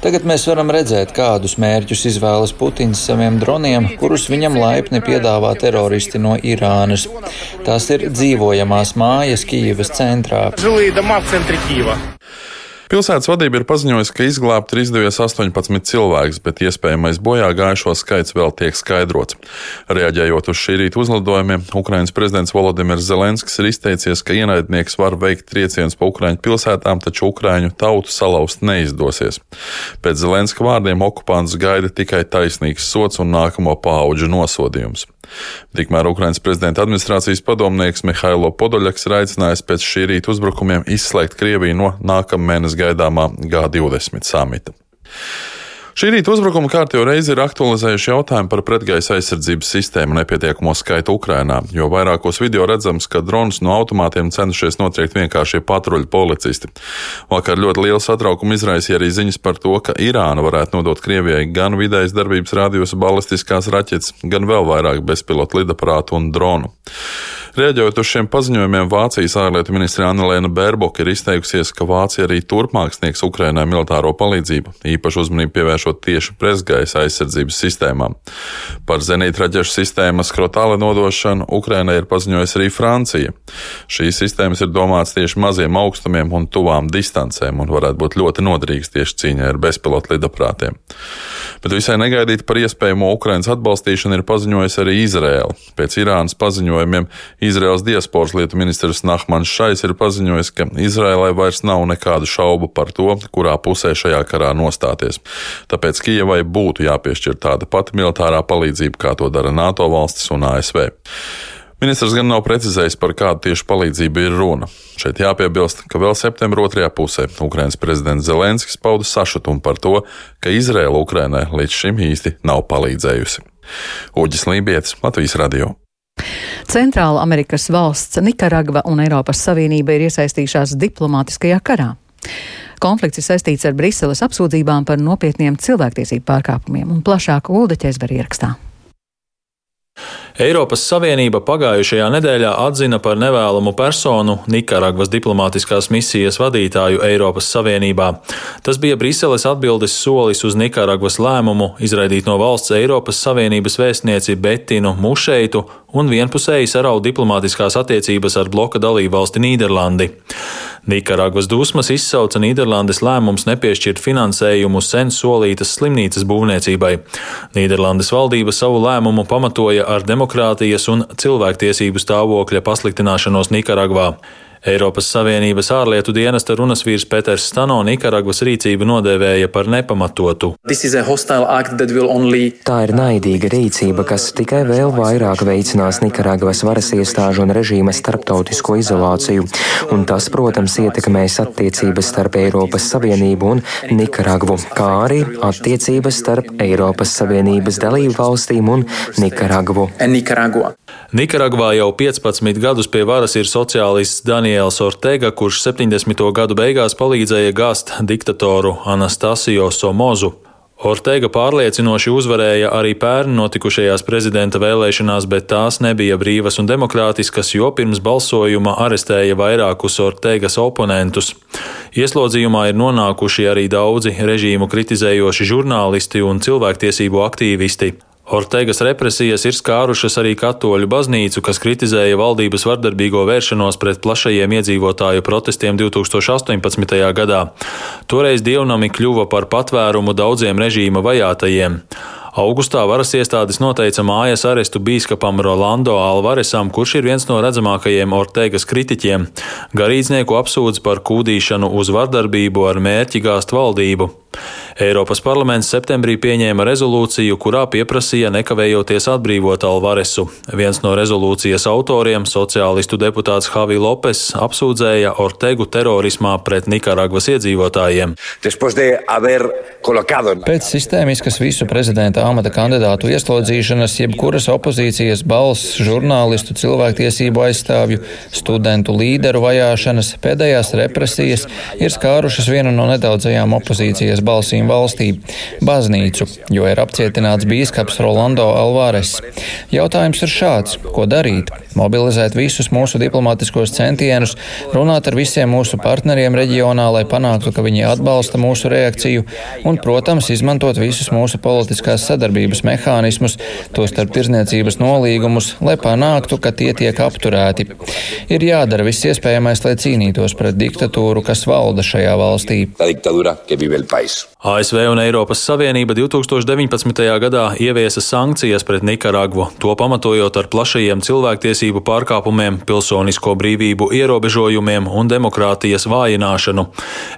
Tagad 0.05 0.23
mēs 0.29 0.47
varam 0.47 0.71
redzēt, 0.71 1.11
kādus 1.17 1.57
mērķus 1.59 2.05
izvēlas 2.13 2.55
Putins 2.55 3.01
saviem 3.09 3.41
droniem, 3.41 3.89
kurus 3.99 4.29
viņam 4.31 4.55
laipni 4.61 5.03
piedāvā 5.03 5.51
teroristi 5.59 6.21
no 6.21 6.37
Irānas. 6.37 6.52
Irānas. 6.53 7.07
Tās 7.67 7.89
ir 7.95 8.09
dzīvojamās 8.13 8.95
mājas 8.99 9.45
Kīivas 9.49 9.93
centrā. 9.97 10.49
Pilsētas 12.93 13.25
vadība 13.25 13.57
ir 13.57 13.63
paziņojusi, 13.65 14.13
ka 14.13 14.25
izglābt 14.27 14.73
ir 14.75 14.83
izdevies 14.83 15.15
18 15.17 15.87
cilvēks, 15.89 16.37
bet 16.45 16.59
iespējamais 16.61 17.17
bojā 17.25 17.47
gājušo 17.57 17.95
skaits 17.97 18.35
vēl 18.37 18.51
tiek 18.53 18.77
skaidrots. 18.77 19.33
Reaģējot 19.89 20.51
uz 20.53 20.59
šī 20.61 20.75
rīta 20.77 20.99
uzlidojumiem, 21.01 21.63
Ukrainas 21.79 22.13
prezidents 22.13 22.53
Volodimirs 22.53 23.07
Zelenskis 23.07 23.57
ir 23.63 23.71
izteicies, 23.71 24.21
ka 24.21 24.37
ienaidnieks 24.37 24.99
var 25.01 25.17
veikt 25.17 25.47
triecienus 25.49 25.97
pa 25.97 26.11
Ukraiņu 26.11 26.37
pilsētām, 26.45 27.01
taču 27.01 27.31
Ukraiņu 27.31 27.73
tautu 27.81 28.13
salauzt 28.13 28.61
neizdosies. 28.61 29.41
Pēc 30.05 30.21
Zelenska 30.21 30.61
vārdiem 30.61 31.01
okupants 31.01 31.57
gaida 31.57 31.89
tikai 31.89 32.21
taisnīgs 32.29 32.93
sots 32.93 33.17
un 33.23 33.33
nākamo 33.33 33.73
pauģu 33.81 34.29
nosodījums. 34.29 35.07
Tikmēr 35.77 36.09
Ukrainas 36.11 36.41
prezidenta 36.43 36.83
administrācijas 36.85 37.43
padomnieks 37.45 38.05
Mihailo 38.07 38.51
Podoļaks 38.59 39.07
ir 39.07 39.17
aicinājis 39.21 39.65
pēc 39.67 39.87
šī 39.87 40.05
rīta 40.11 40.33
uzbrukumiem 40.33 40.85
izslēgt 40.91 41.37
Krieviju 41.39 41.79
no 41.79 41.93
nākamā 42.03 42.53
mēneša 42.53 42.81
gaidāmā 42.83 43.29
G20 43.41 44.27
samita. 44.27 44.75
Šī 45.93 46.07
rīta 46.09 46.31
uzbrukuma 46.33 46.71
kārtībā 46.73 47.03
reizi 47.05 47.35
ir 47.35 47.39
aktualizējuši 47.43 48.07
jautājumu 48.09 48.49
par 48.49 48.63
pretgaisa 48.65 49.13
aizsardzības 49.19 49.67
sistēmu 49.75 50.15
nepietiekamo 50.17 50.73
skaitu 50.73 51.13
Ukrainā, 51.19 51.59
jo 51.69 51.85
vairākos 51.91 52.41
video 52.41 52.65
redzams, 52.65 53.05
ka 53.05 53.21
dronus 53.21 53.59
no 53.61 53.75
automātiem 53.75 54.31
cenšies 54.33 54.79
notriekt 54.81 55.13
vienkāršie 55.13 55.61
patruļu 55.61 56.09
policisti. 56.09 56.71
Vakar 57.29 57.61
ļoti 57.61 57.85
lielu 57.85 58.01
satraukumu 58.01 58.57
izraisīja 58.57 58.97
arī 58.97 59.11
ziņas 59.13 59.37
par 59.45 59.61
to, 59.61 59.75
ka 59.85 59.93
Irāna 60.01 60.41
varētu 60.41 60.79
nodot 60.79 61.03
Krievijai 61.03 61.45
gan 61.53 61.77
vidējas 61.77 62.17
darbības 62.17 62.57
rādījusi 62.57 62.97
balistiskās 62.97 63.69
raķetes, 63.69 64.15
gan 64.25 64.49
vēl 64.49 64.65
vairāk 64.71 65.05
bezpilotu 65.05 65.61
lidaparātu 65.61 66.17
un 66.17 66.31
dronu. 66.33 66.73
Rēģējot 67.53 67.99
uz 68.01 68.07
šiem 68.09 68.27
paziņojumiem, 68.33 68.87
Vācijas 68.89 69.35
ārlietu 69.37 69.75
ministra 69.75 70.07
Annelēna 70.09 70.49
Bērboka 70.49 71.03
ir 71.03 71.11
izteikusies, 71.11 71.69
ka 71.77 71.85
Vācija 71.85 72.25
arī 72.25 72.39
turpmāk 72.41 72.95
sniegs 72.95 73.21
Ukrainai 73.21 73.67
militāro 73.69 74.09
palīdzību, 74.17 74.71
īpaši 74.89 75.19
uzmanību 75.21 75.53
pievēršot 75.53 75.99
tieši 76.01 76.33
presgaisa 76.41 77.03
aizsardzības 77.03 77.59
sistēmām. 77.61 78.15
Par 78.89 79.05
zenītraķešu 79.05 79.69
sistēmas 79.69 80.31
skrotāla 80.33 80.79
nodošanu 80.81 81.45
Ukrainai 81.53 81.99
ir 81.99 82.07
paziņojusi 82.09 82.57
arī 82.57 82.71
Francija. 82.73 83.35
Šīs 83.85 84.23
sistēmas 84.23 84.65
ir 84.65 84.73
domātas 84.73 85.13
tieši 85.13 85.37
maziem 85.45 85.77
augstumiem 85.77 86.33
un 86.33 86.49
tuvām 86.49 86.89
distancēm 86.89 87.61
un 87.61 87.69
varētu 87.69 88.01
būt 88.01 88.17
ļoti 88.17 88.47
noderīgas 88.49 88.95
tieši 88.97 89.19
cīņai 89.21 89.51
ar 89.51 89.61
bezpilotu 89.61 90.15
lidaprātiem. 90.15 90.81
Bet 91.61 91.77
visai 91.77 91.99
negaidīti 92.01 92.49
par 92.49 92.63
iespējamo 92.65 93.13
Ukrainas 93.13 93.53
atbalstīšanu 93.53 94.17
ir 94.17 94.25
paziņojusi 94.25 94.83
arī 94.87 94.99
Izraela. 95.05 95.53
Pēc 95.77 96.01
Irānas 96.01 96.33
paziņojumiem 96.41 97.05
Izraels 97.43 97.83
diasporas 97.83 98.33
lietu 98.37 98.57
ministrs 98.59 99.03
Nahmans 99.03 99.51
Šais 99.51 99.83
ir 99.83 99.95
paziņojis, 99.99 100.51
ka 100.55 100.67
Izraēlai 100.79 101.31
vairs 101.35 101.63
nav 101.67 101.83
nekādu 101.89 102.29
šaubu 102.29 102.69
par 102.71 102.93
to, 102.95 103.17
kurā 103.35 103.55
pusē 103.61 103.93
šajā 103.97 104.21
karā 104.29 104.53
nostāties. 104.57 105.19
Tāpēc 105.71 105.99
Kijavai 106.05 106.41
būtu 106.47 106.87
jāpiešķir 106.87 107.39
tāda 107.43 107.67
pati 107.69 107.97
militārā 107.99 108.43
palīdzība, 108.47 108.99
kā 108.99 109.17
to 109.19 109.27
dara 109.33 109.51
NATO 109.55 109.89
valstis 109.91 110.31
un 110.33 110.47
ASV. 110.47 110.87
Ministrs 111.83 112.13
gan 112.15 112.29
nav 112.31 112.45
precizējis, 112.45 112.95
par 112.95 113.11
kādu 113.11 113.41
tieši 113.49 113.65
palīdzību 113.67 114.21
ir 114.23 114.37
runa. 114.39 114.69
Šeit 114.95 115.19
jāpiebilst, 115.19 115.83
ka 115.91 115.99
vēl 115.99 116.15
septembra 116.15 116.63
otrajā 116.63 116.87
pusē 116.95 117.27
Ukrainas 117.43 117.75
prezidents 117.75 118.29
Zelenskis 118.29 118.79
pauda 118.79 119.03
sašutumu 119.03 119.59
par 119.59 119.81
to, 119.83 119.97
ka 120.39 120.53
Izraela 120.53 120.95
Ukrainai 121.03 121.49
līdz 121.51 121.79
šim 121.83 121.99
īsti 122.07 122.37
nav 122.47 122.63
palīdzējusi. 122.71 123.43
Uģis 124.15 124.47
Lībijams, 124.47 125.01
Latvijas 125.03 125.41
radio. 125.43 125.73
Centrāla 126.69 127.21
Amerikas 127.21 127.69
valsts 127.73 128.21
Nikaragva 128.21 128.83
un 128.89 129.01
Eiropas 129.03 129.41
Savienība 129.45 129.95
ir 129.95 130.07
iesaistījušās 130.07 130.75
diplomātiskajā 130.81 131.59
karā. 131.65 131.93
Konflikts 132.83 133.21
ir 133.21 133.27
saistīts 133.27 133.65
ar 133.67 133.75
Briseles 133.77 134.23
apsūdzībām 134.25 134.85
par 134.87 134.99
nopietniem 134.99 135.55
cilvēktiesību 135.59 136.25
pārkāpumiem 136.27 136.91
un 136.91 137.03
plašāk 137.05 137.51
Ulda 137.53 137.77
ķezberi 137.79 138.19
ierakstā. 138.19 138.53
Eiropas 140.41 140.81
Savienība 140.89 141.43
pagājušajā 141.45 142.07
nedēļā 142.15 142.55
atzina 142.63 142.97
par 142.97 143.19
nevēlamu 143.21 143.75
personu 143.77 144.39
Nikaragvas 144.49 145.11
diplomātiskās 145.13 145.91
misijas 145.93 146.39
vadītāju 146.41 147.03
Eiropas 147.05 147.51
Savienībā. 147.53 148.07
Tas 148.65 148.79
bija 148.81 148.97
Briseles 148.97 149.45
atbildes 149.45 149.93
solis 149.93 150.41
uz 150.41 150.57
Nikaragvas 150.57 151.19
lēmumu 151.21 151.75
izraidīt 151.85 152.25
no 152.25 152.39
valsts 152.41 152.73
Eiropas 152.73 153.21
Savienības 153.21 153.77
vēstnieci 153.77 154.33
Betinu 154.41 154.95
Mušeitu 154.97 155.67
un 155.93 156.09
vienpusēji 156.09 156.65
saraut 156.71 157.05
diplomātiskās 157.05 157.77
attiecības 157.77 158.41
ar 158.41 158.49
bloka 158.49 158.81
dalībvalsti 158.81 159.41
Nīderlandi. 159.43 160.09
Nikaragvas 160.89 161.47
dusmas 161.47 161.87
izsauca 161.93 162.41
Nīderlandes 162.43 162.99
lēmums 163.05 163.45
nepiešķirt 163.47 164.01
finansējumu 164.03 164.81
sen 164.83 165.13
solītas 165.15 165.77
slimnīcas 165.77 166.25
būvniecībai. 166.27 166.97
Nīderlandes 167.55 168.11
valdība 168.11 168.51
savu 168.51 168.81
lēmumu 168.83 169.23
pamatoja 169.29 169.85
ar 169.87 170.03
demokrātijas 170.23 170.87
un 170.87 171.03
cilvēktiesību 171.19 171.99
stāvokļa 171.99 172.61
pasliktināšanos 172.63 173.51
Nikaragvā. 173.51 174.15
Eiropas 174.63 175.09
Savienības 175.11 175.67
ārlietu 175.75 176.13
dienesta 176.15 176.55
runas 176.55 176.85
vīrs 176.87 177.03
Peters 177.11 177.49
Stano 177.49 177.81
Nikaragvas 177.83 178.37
rīcību 178.47 178.85
nodēvēja 178.87 179.49
par 179.51 179.67
nepamatotu. 179.67 180.53
Only... 182.13 182.43
Tā 182.63 182.77
ir 182.85 182.93
naidīga 182.95 183.49
rīcība, 183.51 184.05
kas 184.07 184.29
tikai 184.37 184.61
vēl 184.69 184.93
vairāk 184.95 185.43
veicinās 185.43 185.99
Nikaragvas 185.99 186.63
varas 186.63 186.93
iestāžu 186.95 187.43
un 187.43 187.51
režīma 187.57 187.91
starptautisko 187.91 188.77
izolāciju, 188.79 189.43
un 189.91 190.05
tas, 190.07 190.29
protams, 190.31 190.77
ietekmēs 190.79 191.41
attiecības 191.43 192.13
starp 192.13 192.39
Eiropas 192.39 192.87
Savienību 192.93 193.51
un 193.57 193.63
Nikaragvu, 193.91 194.55
kā 194.79 194.89
arī 195.01 195.19
attiecības 195.43 196.21
starp 196.23 196.55
Eiropas 196.63 197.11
Savienības 197.19 197.81
dalību 197.83 198.15
valstīm 198.15 198.71
un 198.77 198.87
Nikaragvu. 199.19 199.89
Nikaragvā 201.11 201.73
jau 201.75 201.91
15 201.99 202.63
gadus 202.63 202.87
pie 202.87 203.03
varas 203.03 203.35
ir 203.35 203.49
sociālists 203.49 204.23
Daniels 204.23 204.52
Ortega, 204.61 205.31
kurš 205.31 205.61
70. 205.65 206.21
gadu 206.35 206.55
beigās 206.55 206.93
palīdzēja 206.99 207.53
gāzt 207.57 207.93
diktatoru 208.05 208.75
Anastasio 208.85 209.71
Somozu. 209.71 210.33
Ortega 210.83 211.29
pārliecinoši 211.31 212.11
uzvarēja 212.11 212.69
arī 212.75 212.91
pērn 212.99 213.37
notikušajās 213.39 214.03
prezidenta 214.03 214.59
vēlēšanās, 214.59 215.25
bet 215.31 215.47
tās 215.53 215.79
nebija 215.85 216.17
brīvas 216.19 216.59
un 216.59 216.67
demokrātiskas, 216.67 217.53
jo 217.55 217.71
pirms 217.71 218.03
balsojuma 218.03 218.75
arestēja 218.85 219.37
vairākus 219.39 219.99
Ortegas 220.03 220.59
oponentus. 220.59 221.33
Ieslodzījumā 221.95 222.67
ir 222.71 222.79
nonākuši 222.79 223.47
arī 223.53 223.69
daudzi 223.71 224.15
režīmu 224.19 224.67
kritizējoši 224.71 225.51
žurnālisti 225.53 226.25
un 226.25 226.43
cilvēktiesību 226.43 227.23
aktīvisti. 227.31 227.95
Ortegas 228.33 228.79
represijas 228.81 229.43
ir 229.45 229.53
skārušas 229.53 230.15
arī 230.17 230.31
katoļu 230.33 230.87
baznīcu, 230.89 231.43
kas 231.45 231.59
kritizēja 231.61 232.17
valdības 232.17 232.65
vardarbīgo 232.65 233.27
vēršanos 233.29 233.77
pret 233.77 233.99
plašajiem 234.01 234.55
iedzīvotāju 234.57 235.21
protestiem 235.27 235.77
2018. 235.77 236.97
gadā. 237.13 237.43
Toreiz 238.09 238.41
dievnami 238.41 238.89
kļuva 238.89 239.27
par 239.29 239.45
patvērumu 239.53 240.17
daudziem 240.17 240.57
režīma 240.65 241.05
vajātajiem. 241.05 241.77
Augustā 242.33 242.81
varas 242.89 243.13
iestādes 243.13 243.59
noteica 243.61 244.01
mājas 244.01 244.47
arestu 244.49 244.81
bīskapam 244.81 245.37
Rolando 245.45 245.99
Alvaresam, 246.01 246.73
kurš 246.73 246.95
ir 246.97 247.05
viens 247.11 247.29
no 247.29 247.37
redzamākajiem 247.45 248.17
Ortegas 248.17 248.65
kritiķiem. 248.65 249.29
Garīdznieku 249.77 250.41
apsūdz 250.41 250.81
par 250.81 251.05
kūdīšanu 251.05 251.69
uz 251.69 251.93
vardarbību 251.93 252.65
ar 252.65 252.81
mērķi 252.81 253.21
gāzt 253.29 253.53
valdību. 253.53 254.09
Eiropas 254.81 255.19
parlaments 255.21 255.67
septembrī 255.69 256.15
pieņēma 256.17 256.65
rezolūciju, 256.65 257.35
kurā 257.37 257.67
pieprasīja 257.69 258.31
nekavējoties 258.33 259.05
atbrīvot 259.11 259.61
Alvaresu. 259.69 260.25
Viens 260.49 260.79
no 260.81 260.95
rezolūcijas 260.97 261.67
autoriem, 261.69 262.25
sociālistu 262.25 262.97
deputāts 262.97 263.51
Javi 263.53 263.77
Lopes, 263.77 264.31
apsūdzēja 264.33 265.11
Ortegu 265.21 265.67
terorismā 265.69 266.39
pret 266.41 266.65
Nikaragvas 266.73 267.29
iedzīvotājiem. 267.35 268.15
Pēc 270.47 270.71
sistēmiskas 270.71 271.37
visu 271.43 271.69
prezidenta 271.69 272.25
amata 272.25 272.49
kandidātu 272.55 273.11
ieslodzīšanas, 273.13 273.99
jebkuras 274.01 274.49
opozīcijas 274.55 275.21
balss, 275.21 275.77
žurnālistu, 275.85 276.57
cilvēktiesību 276.57 277.45
aizstāvju, 277.45 278.01
studentu 278.33 278.97
līderu 278.97 279.45
vajāšanas, 279.45 280.15
pēdējās 280.23 280.73
represijas 280.81 281.45
ir 281.77 281.93
skārušas 281.93 282.49
vienu 282.49 282.73
no 282.73 282.89
nedaudzajām 282.89 283.53
opozīcijas 283.61 284.25
balsīm 284.25 284.62
valstī- 284.69 285.19
baznīcu, 285.69 286.27
jo 286.49 286.67
ir 286.67 286.77
apcietināts 286.77 287.47
bīskaps 287.49 287.99
Rolando 287.99 288.49
Alvarez. 288.49 289.19
Jautājums 289.71 290.21
ir 290.23 290.29
šāds: 290.29 290.77
ko 290.93 291.05
darīt? 291.05 291.49
Mobilizēt 291.75 292.35
visus 292.37 292.69
mūsu 292.69 292.99
diplomātiskos 293.01 293.73
centienus, 293.73 294.35
runāt 294.73 295.07
ar 295.09 295.15
visiem 295.17 295.49
mūsu 295.49 295.79
partneriem 295.81 296.35
reģionā, 296.37 296.85
lai 296.93 297.03
panāktu, 297.09 297.53
ka 297.53 297.65
viņi 297.65 297.85
atbalsta 297.89 298.37
mūsu 298.37 298.69
reakciju, 298.69 299.25
un, 299.65 299.79
protams, 299.81 300.29
izmantot 300.29 300.77
visus 300.77 301.09
mūsu 301.13 301.39
politiskās 301.41 302.05
sadarbības 302.09 302.63
mehānismus, 302.67 303.39
tostarp 303.73 304.13
tirzniecības 304.13 304.79
nolīgumus, 304.81 305.55
lai 305.65 305.77
panāktu, 305.81 306.39
ka 306.41 306.53
tie 306.53 306.73
tiek 306.77 306.99
apturēti. 307.07 307.69
Ir 308.29 308.45
jādara 308.45 308.85
viss 308.85 309.05
iespējamais, 309.09 309.65
lai 309.65 309.75
cīnītos 309.79 310.37
pret 310.37 310.59
diktatūru, 310.59 311.25
kas 311.25 311.47
valda 311.49 311.85
šajā 311.85 312.13
valstī. 312.19 312.63
ASV 314.43 314.75
un 314.91 314.99
Eiropas 314.99 315.39
Savienība 315.39 315.95
2019. 315.95 317.05
gadā 317.23 317.43
ieviesa 317.63 318.01
sankcijas 318.03 318.65
pret 318.67 318.81
Nikaragvu, 318.83 319.45
to 319.55 319.71
pamatojot 319.79 320.35
ar 320.35 320.49
plašajiem 320.51 320.99
cilvēktiesību 320.99 321.79
pārkāpumiem, 321.87 322.57
pilsonisko 322.67 323.37
brīvību 323.39 323.87
ierobežojumiem 323.95 324.89
un 324.91 325.07
demokrātijas 325.07 325.87
vājināšanu. 325.87 326.65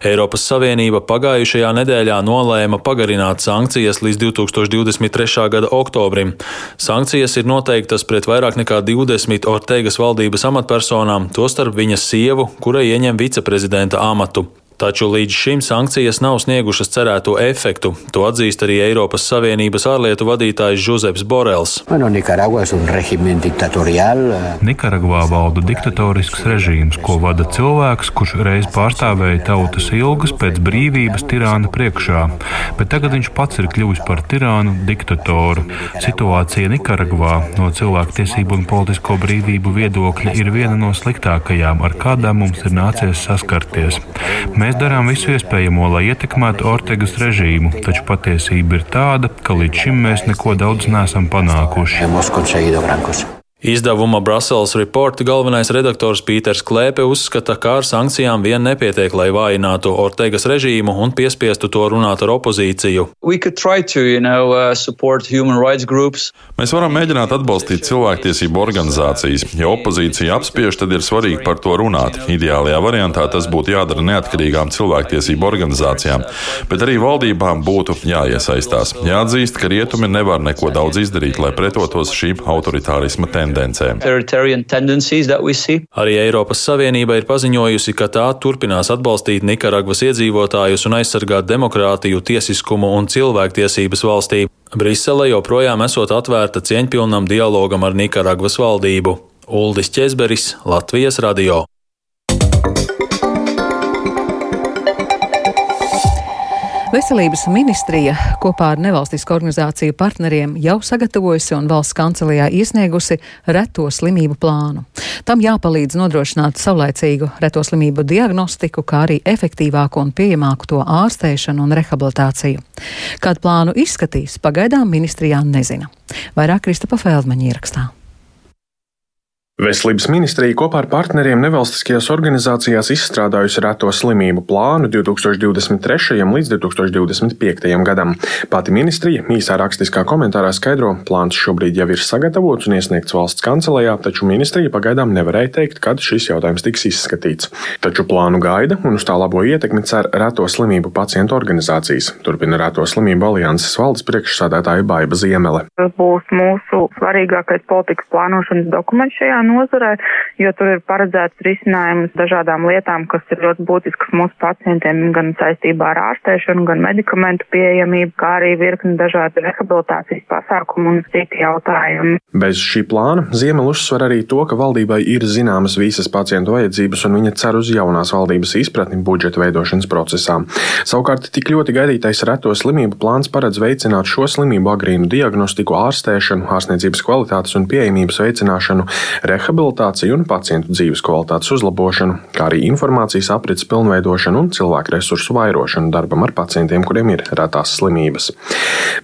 Eiropas 0.05 0.45
Savienība 0.45 1.01
pagājušajā 1.09 1.71
nedēļā 1.79 2.19
nolēma 2.27 2.77
pagarināt 2.85 3.41
sankcijas 3.41 4.03
līdz 4.05 4.21
2023. 4.21 5.47
gada 5.55 5.71
oktobrim. 5.73 6.35
Sankcijas 6.77 7.39
ir 7.41 7.49
noteiktas 7.49 8.05
pret 8.05 8.29
vairāk 8.29 8.59
nekā 8.61 8.83
20 8.85 9.49
Ortegas 9.49 9.97
valdības 9.97 10.45
amatpersonām, 10.51 11.31
tostarp 11.33 11.73
viņas 11.73 12.05
sievu, 12.05 12.51
kura 12.61 12.85
ieņem 12.85 13.17
viceprezidenta 13.17 14.05
amatu. 14.11 14.45
Taču 14.75 15.07
līdz 15.07 15.31
šim 15.31 15.61
sankcijas 15.63 16.17
nav 16.19 16.41
sniegušas 16.43 16.89
cerēto 16.91 17.37
efektu. 17.39 17.93
To 18.11 18.25
atzīst 18.27 18.65
arī 18.65 18.81
Eiropas 18.83 19.23
Savienības 19.29 19.85
ārlietu 19.87 20.27
vadītājs 20.27 20.81
Žuzeps 20.83 21.23
Borels. 21.23 21.77
Bueno, 21.87 22.09
Nikaragvā 24.67 25.21
valda 25.31 25.63
diktatorisks 25.63 26.43
režīms, 26.43 26.99
ko 26.99 27.15
vada 27.23 27.47
cilvēks, 27.55 28.11
kurš 28.17 28.35
reiz 28.43 28.67
pārstāvēja 28.75 29.45
tautas 29.51 29.87
ilgas 29.95 30.35
pēc 30.35 30.59
brīvības 30.67 31.23
tirāna 31.31 31.71
priekšā, 31.71 32.25
bet 32.75 32.91
tagad 32.91 33.15
viņš 33.15 33.31
pats 33.37 33.63
ir 33.63 33.71
kļuvis 33.71 34.03
par 34.03 34.25
tirānu 34.27 34.75
diktatoru. 34.89 35.63
Situācija 36.03 36.73
Nikaragvā 36.75 37.37
no 37.55 37.71
cilvēktiesību 37.79 38.59
un 38.59 38.67
politisko 38.67 39.15
brīvību 39.23 39.71
viedokļa 39.79 40.35
ir 40.35 40.51
viena 40.51 40.75
no 40.83 40.91
sliktākajām, 40.91 41.79
ar 41.79 41.95
kādām 41.95 42.43
mums 42.43 42.59
ir 42.67 42.75
nācies 42.75 43.23
saskarties. 43.23 44.03
Mēs 44.55 44.64
darām 44.73 45.11
visu 45.11 45.35
iespējamo, 45.35 45.91
lai 45.93 46.07
ietekmētu 46.09 46.65
Ortegas 46.71 47.13
režīmu, 47.21 47.75
taču 47.85 48.01
patiesība 48.09 48.79
ir 48.79 48.87
tāda, 48.89 49.29
ka 49.29 49.53
līdz 49.53 49.85
šim 49.85 50.01
mēs 50.07 50.25
neko 50.25 50.57
daudz 50.57 50.89
neesam 50.89 51.29
panākuši. 51.29 52.09
Izdevuma 53.65 54.19
Brussels 54.19 54.75
Report 54.75 55.21
galvenais 55.25 55.71
redaktors 55.73 56.19
Pīters 56.21 56.59
Klēpe 56.61 57.01
uzskata, 57.01 57.55
ka 57.57 57.79
ar 57.79 57.85
sankcijām 57.87 58.43
vien 58.45 58.61
nepietiek, 58.61 59.09
lai 59.17 59.31
vājinātu 59.33 59.89
Ortegas 59.89 60.45
režīmu 60.45 60.93
un 61.01 61.09
piespiestu 61.17 61.65
to 61.73 61.87
runāt 61.89 62.21
ar 62.21 62.29
opozīciju. 62.35 63.07
To, 63.25 64.03
you 64.05 64.21
know, 64.21 64.53
uh, 64.53 64.69
Mēs 66.61 66.73
varam 66.75 66.93
mēģināt 66.93 67.33
atbalstīt 67.39 67.87
cilvēktiesību 67.89 68.61
organizācijas. 68.67 69.47
Ja 69.57 69.73
opozīcija 69.73 70.37
apspiež, 70.37 70.77
tad 70.83 70.93
ir 70.93 71.01
svarīgi 71.01 71.41
par 71.41 71.57
to 71.57 71.73
runāt. 71.81 72.21
Ideālajā 72.29 72.83
variantā 72.85 73.25
tas 73.33 73.49
būtu 73.49 73.73
jādara 73.73 74.05
neatkarīgām 74.05 74.69
cilvēktiesību 74.77 75.49
organizācijām, 75.49 76.27
bet 76.69 76.85
arī 76.85 76.99
valdībām 77.01 77.65
būtu 77.65 77.97
jāiesaistās. 78.13 78.93
Jāatzīst, 79.09 79.57
ka 79.57 79.73
rietumi 79.73 80.11
nevar 80.13 80.45
neko 80.45 80.69
daudz 80.69 81.01
izdarīt, 81.01 81.41
lai 81.41 81.49
pretotos 81.57 82.13
šīm 82.13 82.45
autoritārisma 82.45 83.25
tendencēm 83.25 83.54
tendencēm. 83.55 84.01
Arī 85.95 86.17
Eiropas 86.19 86.63
Savienība 86.67 87.17
ir 87.19 87.27
paziņojusi, 87.29 87.95
ka 87.97 88.09
tā 88.11 88.25
turpinās 88.41 88.91
atbalstīt 88.93 89.45
Nikaragvas 89.47 90.03
iedzīvotājus 90.09 90.85
un 90.89 90.97
aizsargāt 90.99 91.47
demokrātiju, 91.49 92.21
tiesiskumu 92.21 92.91
un 92.97 93.07
cilvēktiesības 93.11 94.05
valstī. 94.07 94.45
Brisele 94.75 95.29
joprojām 95.31 95.85
esot 95.85 96.11
atvērta 96.11 96.63
cieņpilnam 96.65 97.29
dialogam 97.31 97.85
ar 97.87 97.95
Nikaragvas 97.95 98.59
valdību. 98.59 99.17
Uldis 99.45 99.93
Česberis, 99.93 100.55
Latvijas 100.65 101.21
radio. 101.21 101.63
Veselības 106.95 107.41
ministrija 107.51 108.13
kopā 108.39 108.69
ar 108.71 108.79
nevalstisku 108.79 109.33
organizāciju 109.35 109.91
partneriem 109.99 110.53
jau 110.63 110.77
sagatavojusi 110.85 111.51
un 111.57 111.65
valsts 111.67 111.95
kancelijā 111.97 112.45
iesniegusi 112.55 113.17
reto 113.51 113.89
slimību 113.91 114.37
plānu. 114.39 114.85
Tam 115.27 115.43
jāpalīdz 115.43 115.97
nodrošināt 115.99 116.61
saulaicīgu 116.61 117.27
reto 117.43 117.65
slimību 117.67 118.05
diagnostiku, 118.07 118.85
kā 118.87 119.03
arī 119.09 119.19
efektīvāku 119.27 119.99
un 120.05 120.15
pieejamāku 120.15 120.71
to 120.71 120.79
ārstēšanu 121.01 121.67
un 121.67 121.75
rehabilitāciju. 121.81 122.63
Kādu 123.19 123.43
plānu 123.43 123.75
izskatīs, 123.75 124.39
pagaidām 124.39 124.87
ministrijā 124.87 125.43
nezina. 125.43 125.91
Vairāk 126.39 126.69
Kristapa 126.69 127.01
Feldmaņa 127.01 127.51
ierakstā. 127.51 127.89
Veselības 129.55 130.09
ministrija 130.11 130.51
kopā 130.59 130.81
ar 130.81 130.87
partneriem 130.91 131.39
nevalstiskajās 131.39 132.09
organizācijās 132.11 132.89
izstrādājusi 132.91 133.61
reto 133.63 133.87
slimību 133.87 134.41
plānu 134.49 134.89
2023. 134.91 136.17
līdz 136.27 136.49
2025. 136.51 137.69
gadam. 137.87 138.17
Pati 138.51 138.73
ministrija 138.75 139.23
īsā 139.31 139.55
rakstiskā 139.61 140.03
komentārā 140.09 140.49
skaidro, 140.51 140.89
plāns 141.07 141.39
šobrīd 141.39 141.79
jau 141.79 141.87
ir 141.87 142.03
sagatavots 142.03 142.67
un 142.67 142.75
iesniegts 142.75 143.15
valsts 143.15 143.45
kancelējā, 143.47 143.93
taču 144.03 144.27
ministrija 144.27 144.73
pagaidām 144.73 145.15
nevarēja 145.15 145.53
teikt, 145.61 145.79
kad 145.79 146.03
šis 146.03 146.27
jautājums 146.33 146.67
tiks 146.67 146.83
izskatīts. 146.91 147.47
Taču 147.79 148.03
plānu 148.11 148.43
gaida 148.43 148.75
un 148.83 148.99
uz 148.99 149.07
tā 149.07 149.15
labo 149.15 149.45
ietekmi 149.47 149.85
cer 149.87 150.11
reto 150.11 150.49
slimību 150.51 150.91
pacientu 150.91 151.39
organizācijas. 151.39 152.11
Turpina 152.27 152.59
reto 152.59 152.83
slimību 152.83 153.31
alianses 153.31 153.79
valdes 153.79 154.03
priekšsādātāja 154.03 154.83
Baiba 154.83 155.15
Ziemele. 155.15 155.63
Tas 155.79 155.95
būs 155.95 156.27
mūsu 156.43 156.83
svarīgākais 156.99 157.63
politikas 157.71 158.11
plānošanas 158.11 158.67
dokuments 158.75 159.15
šajā 159.15 159.44
nozarē, 159.47 159.95
jo 160.41 160.51
tur 160.57 160.73
ir 160.75 160.83
paredzēts 160.89 161.45
risinājums 161.45 162.13
dažādām 162.19 162.67
lietām, 162.69 163.07
kas 163.11 163.23
ir 163.33 163.43
ļoti 163.45 163.65
būtiskas 163.67 164.13
mūsu 164.17 164.35
pacientiem, 164.41 165.11
gan 165.15 165.33
saistībā 165.39 165.91
ar 165.93 166.01
ārstēšanu, 166.09 166.65
gan 166.67 166.83
medikamentu 166.83 167.47
pieejamību, 167.53 168.13
kā 168.19 168.35
arī 168.39 168.55
virkni 168.59 168.95
dažādu 168.99 169.43
rehabilitācijas 169.45 170.25
pasākumu 170.31 170.95
un 170.95 171.01
citi 171.13 171.41
jautājumi. 171.43 172.19
Bez 172.35 172.59
šī 172.59 172.85
plāna 172.89 173.27
Ziemel 173.35 173.69
uzsver 173.71 174.07
arī 174.07 174.21
to, 174.27 174.41
ka 174.49 174.57
valdībai 174.59 174.99
ir 175.15 175.25
zināmas 175.29 175.77
visas 175.79 176.09
pacientu 176.11 176.55
vajadzības, 176.55 177.05
un 177.07 177.19
viņa 177.19 177.33
cer 177.39 177.59
uz 177.59 177.71
jaunās 177.73 178.13
valdības 178.15 178.55
izpratni 178.59 178.99
budžeta 179.05 179.41
veidošanas 179.41 179.87
procesā. 179.91 180.41
Savukārt, 180.87 181.29
tik 181.35 181.51
ļoti 181.53 181.75
gaidītais 181.75 182.23
reto 182.27 182.53
slimību 182.55 182.99
plāns 183.01 183.31
paredz 183.31 183.59
veicināt 183.61 184.09
šo 184.09 184.27
slimību 184.31 184.71
agrīnu 184.73 185.09
diagnostiku, 185.11 185.77
ārstēšanu, 185.85 186.47
ārstniecības 186.55 187.03
kvalitātes 187.05 187.55
un 187.59 187.67
pieejamības 187.71 188.21
veicināšanu, 188.23 188.87
rehabilitāciju 189.35 190.15
un 190.15 190.25
pacientu 190.27 190.73
dzīves 190.73 191.03
kvalitātes 191.05 191.51
uzlabošanu, 191.55 192.17
kā 192.35 192.47
arī 192.49 192.63
informācijas 192.69 193.29
aprits 193.35 193.67
pilnveidošanu 193.69 194.41
un 194.45 194.49
cilvēku 194.55 194.95
resursu 194.95 195.35
vairošanu 195.37 195.91
darbam 195.93 196.25
ar 196.25 196.33
pacientiem, 196.37 196.83
kuriem 196.87 197.13
ir 197.13 197.23
retās 197.37 197.75
slimības. 197.77 198.31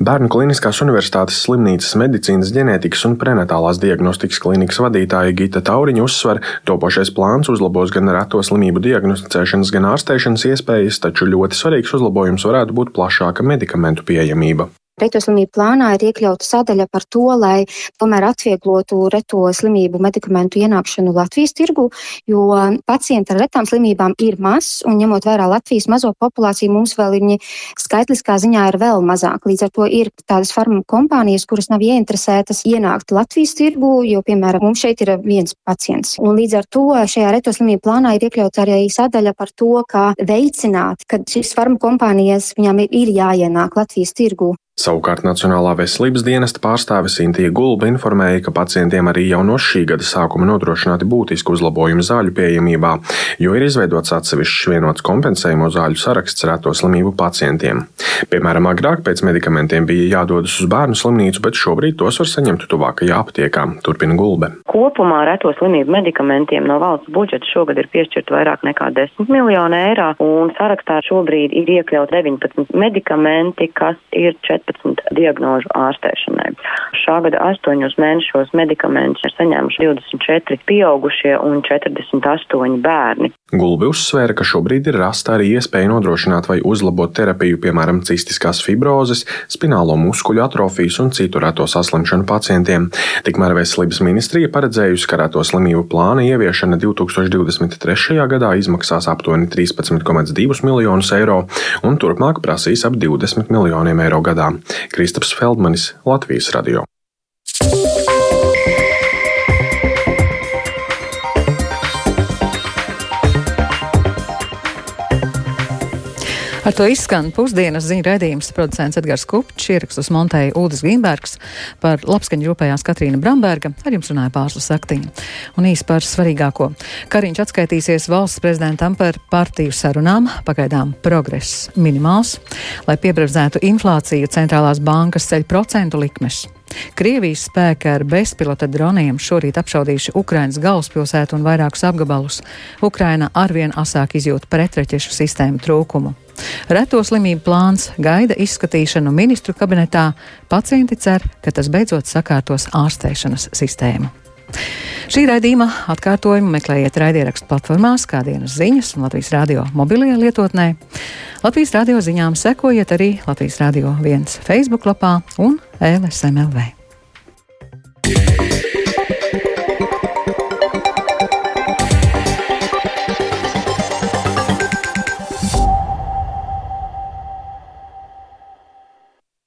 Bērnu 0.02 0.32
Kliniskās 0.32 0.82
Universitātes 0.86 1.42
slimnīcas 1.46 1.94
medicīnas, 2.02 2.54
ģenētikas 2.56 3.06
un 3.10 3.18
prenatālās 3.22 3.82
diagnostikas 3.84 4.42
klinikas 4.44 4.82
vadītāja 4.84 5.36
Gita 5.38 5.64
Tauriņa 5.68 6.06
uzsver, 6.06 6.42
topošais 6.70 7.14
plāns 7.16 7.52
uzlabos 7.54 7.94
gan 7.94 8.10
reto 8.16 8.42
slimību 8.42 8.84
diagnosticēšanas, 8.88 9.74
gan 9.76 9.90
ārstēšanas 9.94 10.48
iespējas, 10.54 11.02
taču 11.06 11.30
ļoti 11.30 11.60
svarīgs 11.60 11.98
uzlabojums 12.00 12.48
varētu 12.48 12.78
būt 12.78 12.96
plašāka 12.98 13.46
medikamentu 13.46 14.08
pieejamība. 14.08 14.72
Reto 15.00 15.22
slimību 15.24 15.54
plānā 15.56 15.94
ir 15.96 16.04
iekļauta 16.10 16.46
sadaļa 16.46 16.86
par 16.92 17.06
to, 17.10 17.24
lai 17.40 17.64
tomēr 18.02 18.26
atvieglotu 18.28 19.08
reto 19.14 19.46
slimību 19.56 20.02
medikamentu 20.04 20.60
ienākšanu 20.62 21.14
Latvijas 21.16 21.56
tirgu, 21.58 21.88
jo 22.30 22.44
pacienti 22.86 23.34
ar 23.34 23.42
retām 23.46 23.66
slimībām 23.70 24.18
ir 24.22 24.38
maz, 24.44 24.82
un 24.86 25.00
ņemot 25.00 25.26
vērā 25.26 25.48
Latvijas 25.50 25.88
mazo 25.92 26.12
populāciju, 26.20 26.74
mums 26.76 26.98
vēl 27.00 27.16
viņi 27.18 27.40
skaitliskā 27.80 28.38
ziņā 28.44 28.68
ir 28.74 28.80
vēl 28.82 29.02
mazāk. 29.08 29.48
Līdz 29.48 29.66
ar 29.68 29.74
to 29.80 29.88
ir 29.88 30.12
tādas 30.28 30.52
farmu 30.54 30.84
kompānijas, 30.84 31.48
kuras 31.50 31.72
nav 31.72 31.82
ieinteresētas 31.88 32.66
ienākt 32.70 33.16
Latvijas 33.16 33.56
tirgu, 33.58 34.02
jo, 34.06 34.22
piemēram, 34.28 34.68
mums 34.68 34.84
šeit 34.84 35.02
ir 35.06 35.16
viens 35.24 35.56
pacients. 35.66 36.18
Un 36.22 36.36
līdz 36.38 36.60
ar 36.62 36.68
to 36.70 36.88
šajā 37.16 37.32
reto 37.34 37.56
slimību 37.56 37.86
plānā 37.88 38.16
ir 38.18 38.28
iekļauts 38.28 38.62
arī 38.62 38.84
sadaļa 38.92 39.34
par 39.38 39.56
to, 39.56 39.74
kā 39.88 40.12
veicināt, 40.20 41.08
ka 41.08 41.24
šīs 41.26 41.56
farmu 41.58 41.82
kompānijas 41.82 42.54
viņām 42.60 42.86
ir 42.86 43.16
jāienāk 43.16 43.80
Latvijas 43.80 44.14
tirgu. 44.18 44.54
Savukārt 44.80 45.26
Nacionālā 45.28 45.74
veselības 45.76 46.24
dienesta 46.24 46.62
pārstāve 46.64 47.10
Sintīja 47.12 47.52
Gulba 47.52 47.90
informēja, 47.92 48.40
ka 48.46 48.54
pacientiem 48.56 49.10
arī 49.12 49.26
jau 49.28 49.42
no 49.44 49.58
šī 49.60 49.84
gada 49.90 50.06
sākuma 50.08 50.48
nodrošināti 50.48 51.06
būtiski 51.12 51.52
uzlabojumi 51.52 52.06
zāļu 52.08 52.32
pieejamībā, 52.38 52.94
jo 53.44 53.56
ir 53.58 53.66
izveidots 53.68 54.16
atsevišķs 54.16 54.70
vienots 54.72 55.04
kompensējumu 55.04 55.68
zāļu 55.76 56.00
saraksts 56.00 56.48
reto 56.48 56.72
slimību 56.72 57.12
pacientiem. 57.20 57.84
Piemēram, 58.32 58.70
agrāk 58.72 59.04
pēc 59.04 59.26
medikamentiem 59.28 59.86
bija 59.90 60.22
jādodas 60.22 60.56
uz 60.64 60.70
bērnu 60.72 60.96
slimnīcu, 60.96 61.44
bet 61.44 61.60
šobrīd 61.60 62.00
tos 62.00 62.22
var 62.22 62.32
saņemt 62.32 62.64
tuvākajā 62.72 63.20
aptiekā, 63.20 63.68
turpina 63.84 64.16
Gulbe. 64.16 64.54
Kopumā 64.72 65.26
reto 65.28 65.52
slimību 65.60 65.92
medikamentiem 65.98 66.64
no 66.70 66.80
valsts 66.82 67.12
budžeta 67.12 67.50
šogad 67.52 67.82
ir 67.82 67.92
piešķirt 67.92 68.32
vairāk 68.32 68.64
nekā 68.66 68.88
10 68.96 69.30
miljonu 69.36 69.78
eiro, 69.78 70.10
un 70.24 70.56
sarakstā 70.56 71.02
šobrīd 71.10 71.54
ir 71.60 71.76
iekļaut 71.82 72.16
19 72.16 72.72
medikamenti, 72.72 73.68
kas 73.76 74.00
ir 74.16 74.40
14 74.48 74.61
15 74.70 75.14
diagnožu 75.18 75.70
ārstēšanai. 75.78 76.52
Šā 77.02 77.20
gada 77.26 77.42
astoņos 77.52 77.98
mēnešos 78.02 78.54
medikamentus 78.58 79.26
ir 79.28 79.36
saņēmuši 79.38 79.88
24 79.88 80.60
pieaugušie 80.70 81.36
un 81.40 81.64
48 81.68 82.82
bērni. 82.86 83.32
Gulbi 83.52 83.90
uzsvēra, 83.92 84.32
ka 84.32 84.46
šobrīd 84.48 84.86
ir 84.88 84.96
rasta 85.02 85.34
arī 85.36 85.50
iespēja 85.58 85.90
nodrošināt 85.92 86.48
vai 86.48 86.62
uzlabot 86.64 87.12
terapiju, 87.18 87.58
piemēram, 87.60 88.00
cistiskās 88.08 88.62
fibrozes, 88.64 89.26
spinālo 89.52 89.98
muskuļu 90.00 90.44
atrofijas 90.46 91.02
un 91.04 91.12
citu 91.16 91.42
reto 91.44 91.68
saslimšanu 91.68 92.24
pacientiem. 92.30 92.88
Tikmēr 93.28 93.56
veselības 93.58 94.00
ministrija 94.08 94.52
paredzējusi, 94.56 95.10
ka 95.12 95.20
reto 95.20 95.44
slimību 95.44 95.84
plāna 95.92 96.24
ieviešana 96.30 96.80
2023. 96.80 98.22
gadā 98.32 98.54
izmaksās 98.62 99.10
aptuveni 99.12 99.52
13,2 99.52 100.64
miljonus 100.68 101.12
eiro 101.18 101.42
un 101.84 102.00
turpmāk 102.00 102.40
prasīs 102.46 102.88
ap 102.88 102.96
20 102.96 103.52
miljoniem 103.52 104.06
eiro 104.08 104.24
gadā. 104.24 104.54
Kristaps 104.96 105.36
Feldmanis, 105.36 105.92
Latvijas 106.08 106.54
radio. 106.56 106.88
Ar 116.62 116.76
to 116.78 116.86
izskan 116.86 117.32
pusdienas 117.34 117.88
ziņu 117.90 118.04
raidījums 118.06 118.52
producents 118.54 119.00
Edgars 119.00 119.24
Kupčs, 119.26 119.72
ierakstus 119.74 120.12
montēja 120.14 120.54
Ūdens 120.62 120.84
Gimbergs, 120.86 121.40
par 121.82 122.04
labskaņu 122.06 122.52
rūpējās 122.52 122.86
Katrīna 122.86 123.18
Bramberga, 123.18 123.72
ar 123.82 123.98
jums 123.98 124.12
runāja 124.14 124.30
Pārslas 124.36 124.70
Saktiņa. 124.70 125.10
Un 125.58 125.72
īsi 125.72 125.88
par 125.90 126.06
svarīgāko. 126.06 126.70
Kariņš 127.10 127.42
atskaitīsies 127.48 128.06
valsts 128.14 128.46
prezidentam 128.46 128.94
par 129.00 129.18
partiju 129.34 129.74
sarunām, 129.74 130.30
pagaidām 130.46 130.94
progress 131.02 131.72
minimāls, 131.74 132.38
lai 132.86 133.00
piebremzētu 133.02 133.66
inflāciju 133.66 134.30
centrālās 134.30 134.86
bankas 134.86 135.32
ceļ 135.34 135.50
procentu 135.50 136.06
likmes. 136.06 136.46
Krievijas 136.96 137.48
spēki 137.50 137.90
ar 137.92 138.06
bezpilota 138.08 138.68
droniem 138.72 139.20
šorīt 139.22 139.60
apšaudījuši 139.62 140.16
Ukrainas 140.20 140.60
galvaspilsētu 140.62 141.38
un 141.38 141.46
vairākus 141.48 141.86
apgabalus. 141.88 142.42
Ukraina 142.82 143.32
arvien 143.34 143.74
asāk 143.78 144.18
izjūt 144.20 144.48
pretreķešu 144.52 145.14
sistēmu 145.16 145.62
trūkumu. 145.64 146.16
Reto 146.72 147.02
slimību 147.04 147.44
plāns 147.46 147.90
gaida 148.02 148.38
izskatīšanu 148.40 149.14
ministru 149.14 149.56
kabinetā. 149.58 150.12
Pacienti 150.50 150.98
cer, 150.98 151.26
ka 151.44 151.54
tas 151.54 151.70
beidzot 151.72 152.10
sakārtos 152.10 152.70
ārstēšanas 152.74 153.52
sistēmu. 153.58 154.21
Šī 155.12 155.26
raidījuma 155.28 155.68
atkārtojumu 155.92 156.54
meklējiet 156.56 157.00
raidierakstu 157.02 157.50
platformās, 157.50 158.08
kā 158.08 158.24
dienas 158.28 158.56
ziņas 158.60 158.94
un 158.96 159.08
Latvijas 159.08 159.32
radio 159.36 159.66
mobilajā 159.76 160.20
lietotnē. 160.22 160.68
Latvijas 161.44 161.74
radio 161.76 162.04
ziņām 162.04 162.38
sekojiet 162.40 162.94
arī 162.96 163.16
Latvijas 163.28 163.60
radio 163.64 163.96
viens 164.04 164.40
Facebook 164.46 164.88
lapā 164.88 165.20
un 165.42 165.60
LSMLV. 165.82 166.70
Yeah. 168.12 168.41